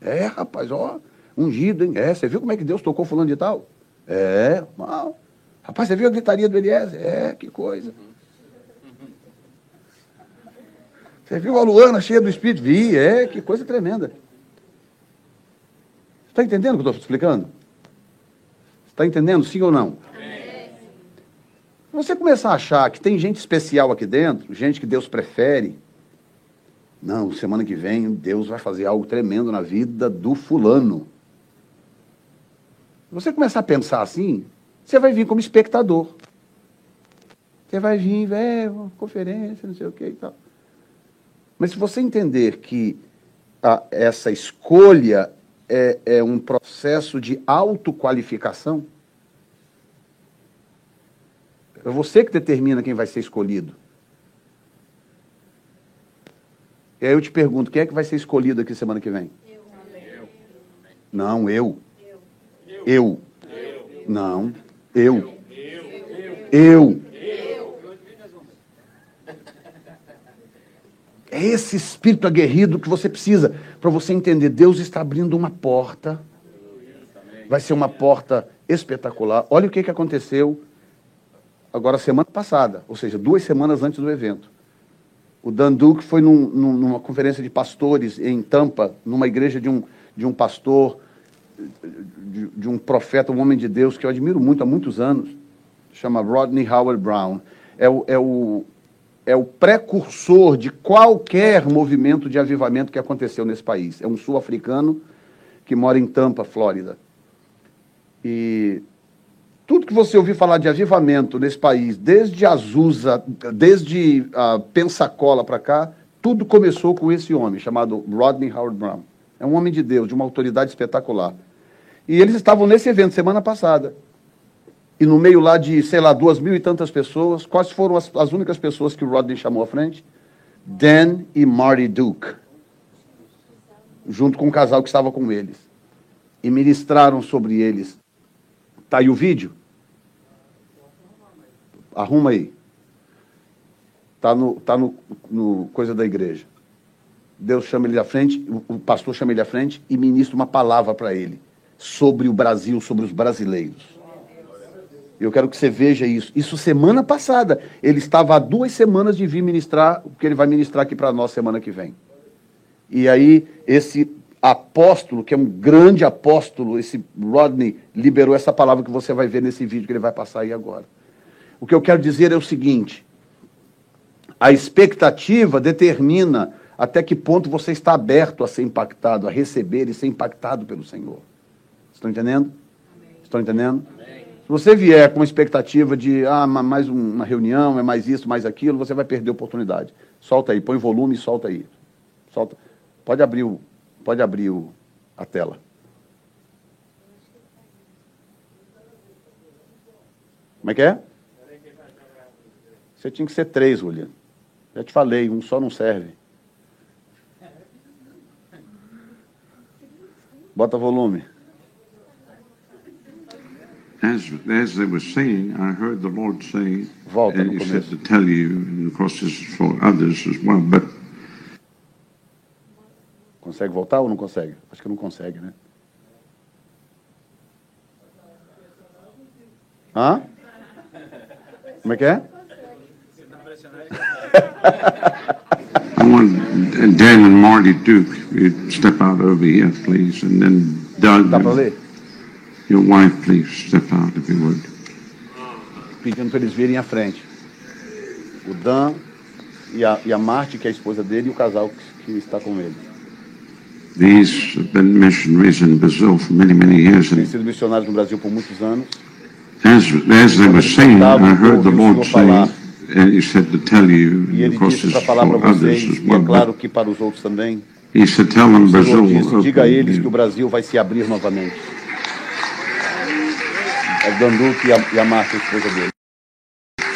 [0.00, 1.00] É, rapaz, ó,
[1.36, 1.92] ungido, hein?
[1.96, 3.68] É, você viu como é que Deus tocou fulano de tal?
[4.06, 5.18] É, mal.
[5.68, 6.98] Rapaz, você viu a gritaria do Eliezer?
[6.98, 7.92] É, que coisa.
[11.26, 12.62] Você viu a Luana cheia do Espírito?
[12.62, 14.10] Vi, é, que coisa tremenda.
[16.30, 17.50] Está entendendo o que eu estou explicando?
[18.86, 19.98] Está entendendo, sim ou não?
[21.92, 25.78] Você começar a achar que tem gente especial aqui dentro, gente que Deus prefere.
[27.02, 31.06] Não, semana que vem Deus vai fazer algo tremendo na vida do fulano.
[33.12, 34.46] Você começar a pensar assim,
[34.88, 36.14] você vai vir como espectador.
[37.68, 38.26] Você vai vir,
[38.70, 40.34] uma conferência, não sei o que e tal.
[41.58, 42.98] Mas se você entender que
[43.62, 45.30] a, essa escolha
[45.68, 48.86] é, é um processo de autoqualificação,
[51.84, 53.76] é você que determina quem vai ser escolhido.
[56.98, 59.30] E aí eu te pergunto, quem é que vai ser escolhido aqui semana que vem?
[59.46, 60.28] Eu.
[61.12, 61.78] Não, eu.
[62.00, 62.20] Eu.
[62.86, 63.20] eu.
[64.08, 64.54] Não,
[64.94, 65.38] eu.
[66.50, 67.00] Eu.
[71.30, 74.48] É esse espírito aguerrido que você precisa para você entender.
[74.48, 76.20] Deus está abrindo uma porta.
[77.48, 79.46] Vai ser uma porta espetacular.
[79.50, 80.60] Olha o que, que aconteceu
[81.72, 84.50] agora semana passada, ou seja, duas semanas antes do evento.
[85.42, 89.82] O Dan Duke foi num, numa conferência de pastores em Tampa, numa igreja de um,
[90.16, 90.98] de um pastor,
[91.58, 95.28] de, de, um profeta, um homem de Deus que eu admiro muito há muitos anos,
[95.92, 97.40] chama Rodney Howard Brown.
[97.76, 98.64] É o, é o,
[99.26, 104.00] é o precursor de qualquer movimento de avivamento que aconteceu nesse país.
[104.00, 105.00] É um sul-africano
[105.64, 106.96] que mora em Tampa, Flórida.
[108.24, 108.82] E
[109.66, 115.58] tudo que você ouvir falar de avivamento nesse país, desde Azusa, desde uh, Pensacola para
[115.58, 115.92] cá,
[116.22, 119.02] tudo começou com esse homem chamado Rodney Howard Brown.
[119.38, 121.34] É um homem de Deus, de uma autoridade espetacular.
[122.08, 123.94] E eles estavam nesse evento semana passada.
[124.98, 128.10] E no meio lá de, sei lá, duas mil e tantas pessoas, quais foram as,
[128.16, 130.02] as únicas pessoas que o Rodney chamou à frente?
[130.64, 132.34] Dan e Marty Duke.
[134.08, 135.58] Junto com o casal que estava com eles.
[136.42, 137.98] E ministraram sobre eles.
[138.88, 139.52] Tá aí o vídeo?
[141.94, 142.54] Arruma aí.
[144.16, 144.94] Está no, tá no,
[145.30, 146.46] no coisa da igreja.
[147.38, 150.92] Deus chama ele à frente, o pastor chama ele à frente e ministra uma palavra
[150.92, 151.38] para ele
[151.78, 153.96] sobre o Brasil, sobre os brasileiros.
[155.20, 156.32] Eu quero que você veja isso.
[156.34, 157.60] Isso semana passada.
[157.82, 161.12] Ele estava há duas semanas de vir ministrar o que ele vai ministrar aqui para
[161.12, 161.94] nós semana que vem.
[162.90, 164.10] E aí, esse
[164.40, 169.42] apóstolo, que é um grande apóstolo, esse Rodney, liberou essa palavra que você vai ver
[169.42, 170.84] nesse vídeo que ele vai passar aí agora.
[171.60, 173.04] O que eu quero dizer é o seguinte:
[174.38, 179.94] a expectativa determina até que ponto você está aberto a ser impactado, a receber e
[179.94, 181.18] ser impactado pelo Senhor.
[181.98, 182.52] Estão entendendo?
[183.24, 183.84] Estão entendendo?
[184.42, 188.78] Se você vier com expectativa de ah, mais uma reunião, é mais isso, mais aquilo,
[188.78, 189.92] você vai perder a oportunidade.
[190.20, 191.66] Solta aí, põe volume e solta aí.
[192.30, 192.56] Solta.
[193.04, 193.60] Pode abrir, o,
[194.04, 194.72] pode abrir o,
[195.16, 195.58] a tela.
[200.60, 201.02] Como é que é?
[202.94, 204.12] Você tinha que ser três, Juliano.
[204.72, 206.16] Já te falei, um só não serve.
[210.54, 211.24] Bota volume.
[214.00, 217.96] As, as they were singing, I heard the Lord say, Volta and he said to
[217.98, 220.84] tell you, and of course this is for others as well, but
[223.40, 224.54] Consegue voltar ou não consegue?
[224.70, 225.54] Acho que não consegue, né?
[229.96, 230.22] Hã?
[231.82, 232.22] Como é que é?
[235.96, 241.30] I want Dan and Marty Duke, you step out over here, please, and then Doug,
[241.30, 241.87] Dá para ler?
[242.68, 244.62] Your wife, please step out if you would.
[246.02, 247.22] Pedindo para eles virem à frente.
[248.46, 248.94] O Dan
[249.74, 251.70] e a, e a Marte, que é a esposa dele, e o casal
[252.04, 252.74] que, que está com ele.
[253.98, 258.16] These have been missionaries in Brazil for many, many years, Têm sido missionários no Brasil
[258.18, 258.86] por muitos anos.
[259.64, 262.48] as, as they were singing, I heard the Lord say,
[262.94, 266.08] and he said to tell you, E and of course para for others as é
[266.08, 267.60] well, claro but que para os outros também.
[267.92, 270.78] he said tell them Brazil will diga a open eles que o Brasil vai se
[270.78, 271.54] abrir novamente.
[274.08, 275.90] O Danduque e a, e a Marte, a esposa dele.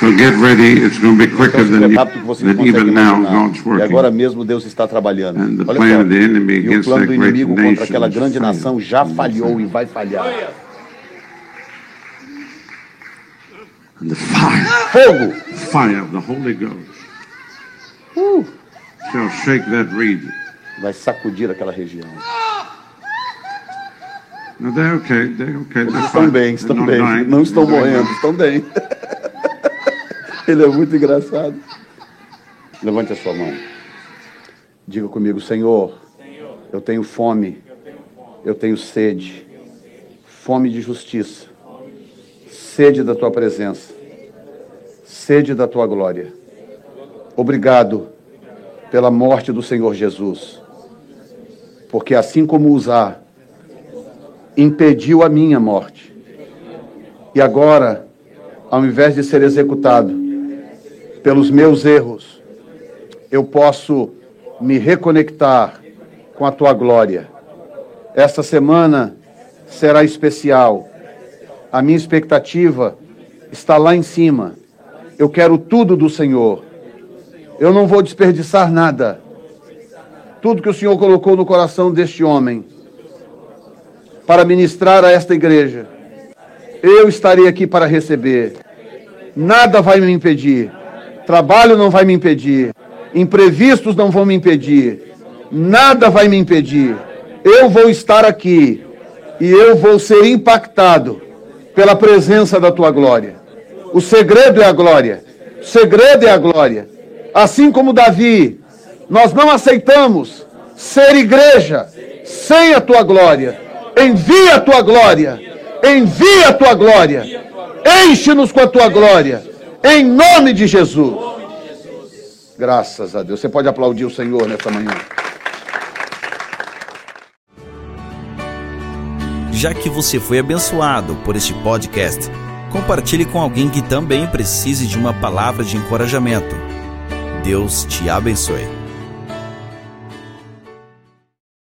[0.00, 1.94] So get ready, it's going to be quicker Então than,
[2.56, 3.22] than even now.
[3.22, 4.16] God's E agora working.
[4.16, 5.40] mesmo Deus está trabalhando.
[5.40, 6.08] And the Olha plan só.
[6.10, 10.24] E o plano do inimigo contra aquela grande nação já falhou e vai falhar.
[14.00, 15.32] And the fire, Fogo!
[15.70, 16.90] fire of the Holy Ghost
[18.16, 18.42] Uh,
[19.12, 20.32] shall shake that region.
[20.82, 22.08] vai sacudir aquela região.
[24.62, 25.84] They're okay, they're okay.
[25.86, 26.98] They're estão bem, estão bem.
[26.98, 27.24] dying.
[27.24, 28.64] Não estão morrendo, estão bem.
[30.46, 31.56] Ele é muito engraçado.
[32.80, 33.52] Levante a sua mão.
[34.86, 35.98] Diga comigo, Senhor,
[36.72, 37.60] eu tenho fome,
[38.44, 39.44] eu tenho sede,
[40.24, 41.46] fome de justiça,
[42.48, 43.92] sede da tua presença,
[45.04, 46.32] sede da tua glória.
[47.36, 48.10] Obrigado
[48.92, 50.60] pela morte do Senhor Jesus,
[51.90, 53.21] porque assim como usar
[54.56, 56.14] impediu a minha morte.
[57.34, 58.06] E agora,
[58.70, 60.12] ao invés de ser executado
[61.22, 62.42] pelos meus erros,
[63.30, 64.10] eu posso
[64.60, 65.80] me reconectar
[66.34, 67.28] com a tua glória.
[68.14, 69.16] Esta semana
[69.66, 70.88] será especial.
[71.70, 72.96] A minha expectativa
[73.50, 74.54] está lá em cima.
[75.18, 76.62] Eu quero tudo do Senhor.
[77.58, 79.20] Eu não vou desperdiçar nada.
[80.42, 82.64] Tudo que o Senhor colocou no coração deste homem
[84.26, 85.86] para ministrar a esta igreja.
[86.82, 88.54] Eu estarei aqui para receber.
[89.34, 90.70] Nada vai me impedir.
[91.26, 92.72] Trabalho não vai me impedir.
[93.14, 95.12] Imprevistos não vão me impedir.
[95.50, 96.96] Nada vai me impedir.
[97.44, 98.84] Eu vou estar aqui
[99.40, 101.20] e eu vou ser impactado
[101.74, 103.36] pela presença da tua glória.
[103.92, 105.22] O segredo é a glória.
[105.60, 106.88] O segredo é a glória.
[107.34, 108.60] Assim como Davi,
[109.08, 110.46] nós não aceitamos
[110.76, 111.86] ser igreja
[112.24, 113.71] sem a tua glória.
[113.96, 115.40] Envia a tua glória.
[115.84, 117.24] Envia a tua glória.
[118.06, 119.42] Enche-nos com a tua glória.
[119.84, 121.32] Em nome de Jesus.
[122.58, 123.40] Graças a Deus.
[123.40, 124.92] Você pode aplaudir o Senhor nessa manhã.
[129.52, 132.30] Já que você foi abençoado por este podcast,
[132.72, 136.56] compartilhe com alguém que também precise de uma palavra de encorajamento.
[137.44, 138.81] Deus te abençoe.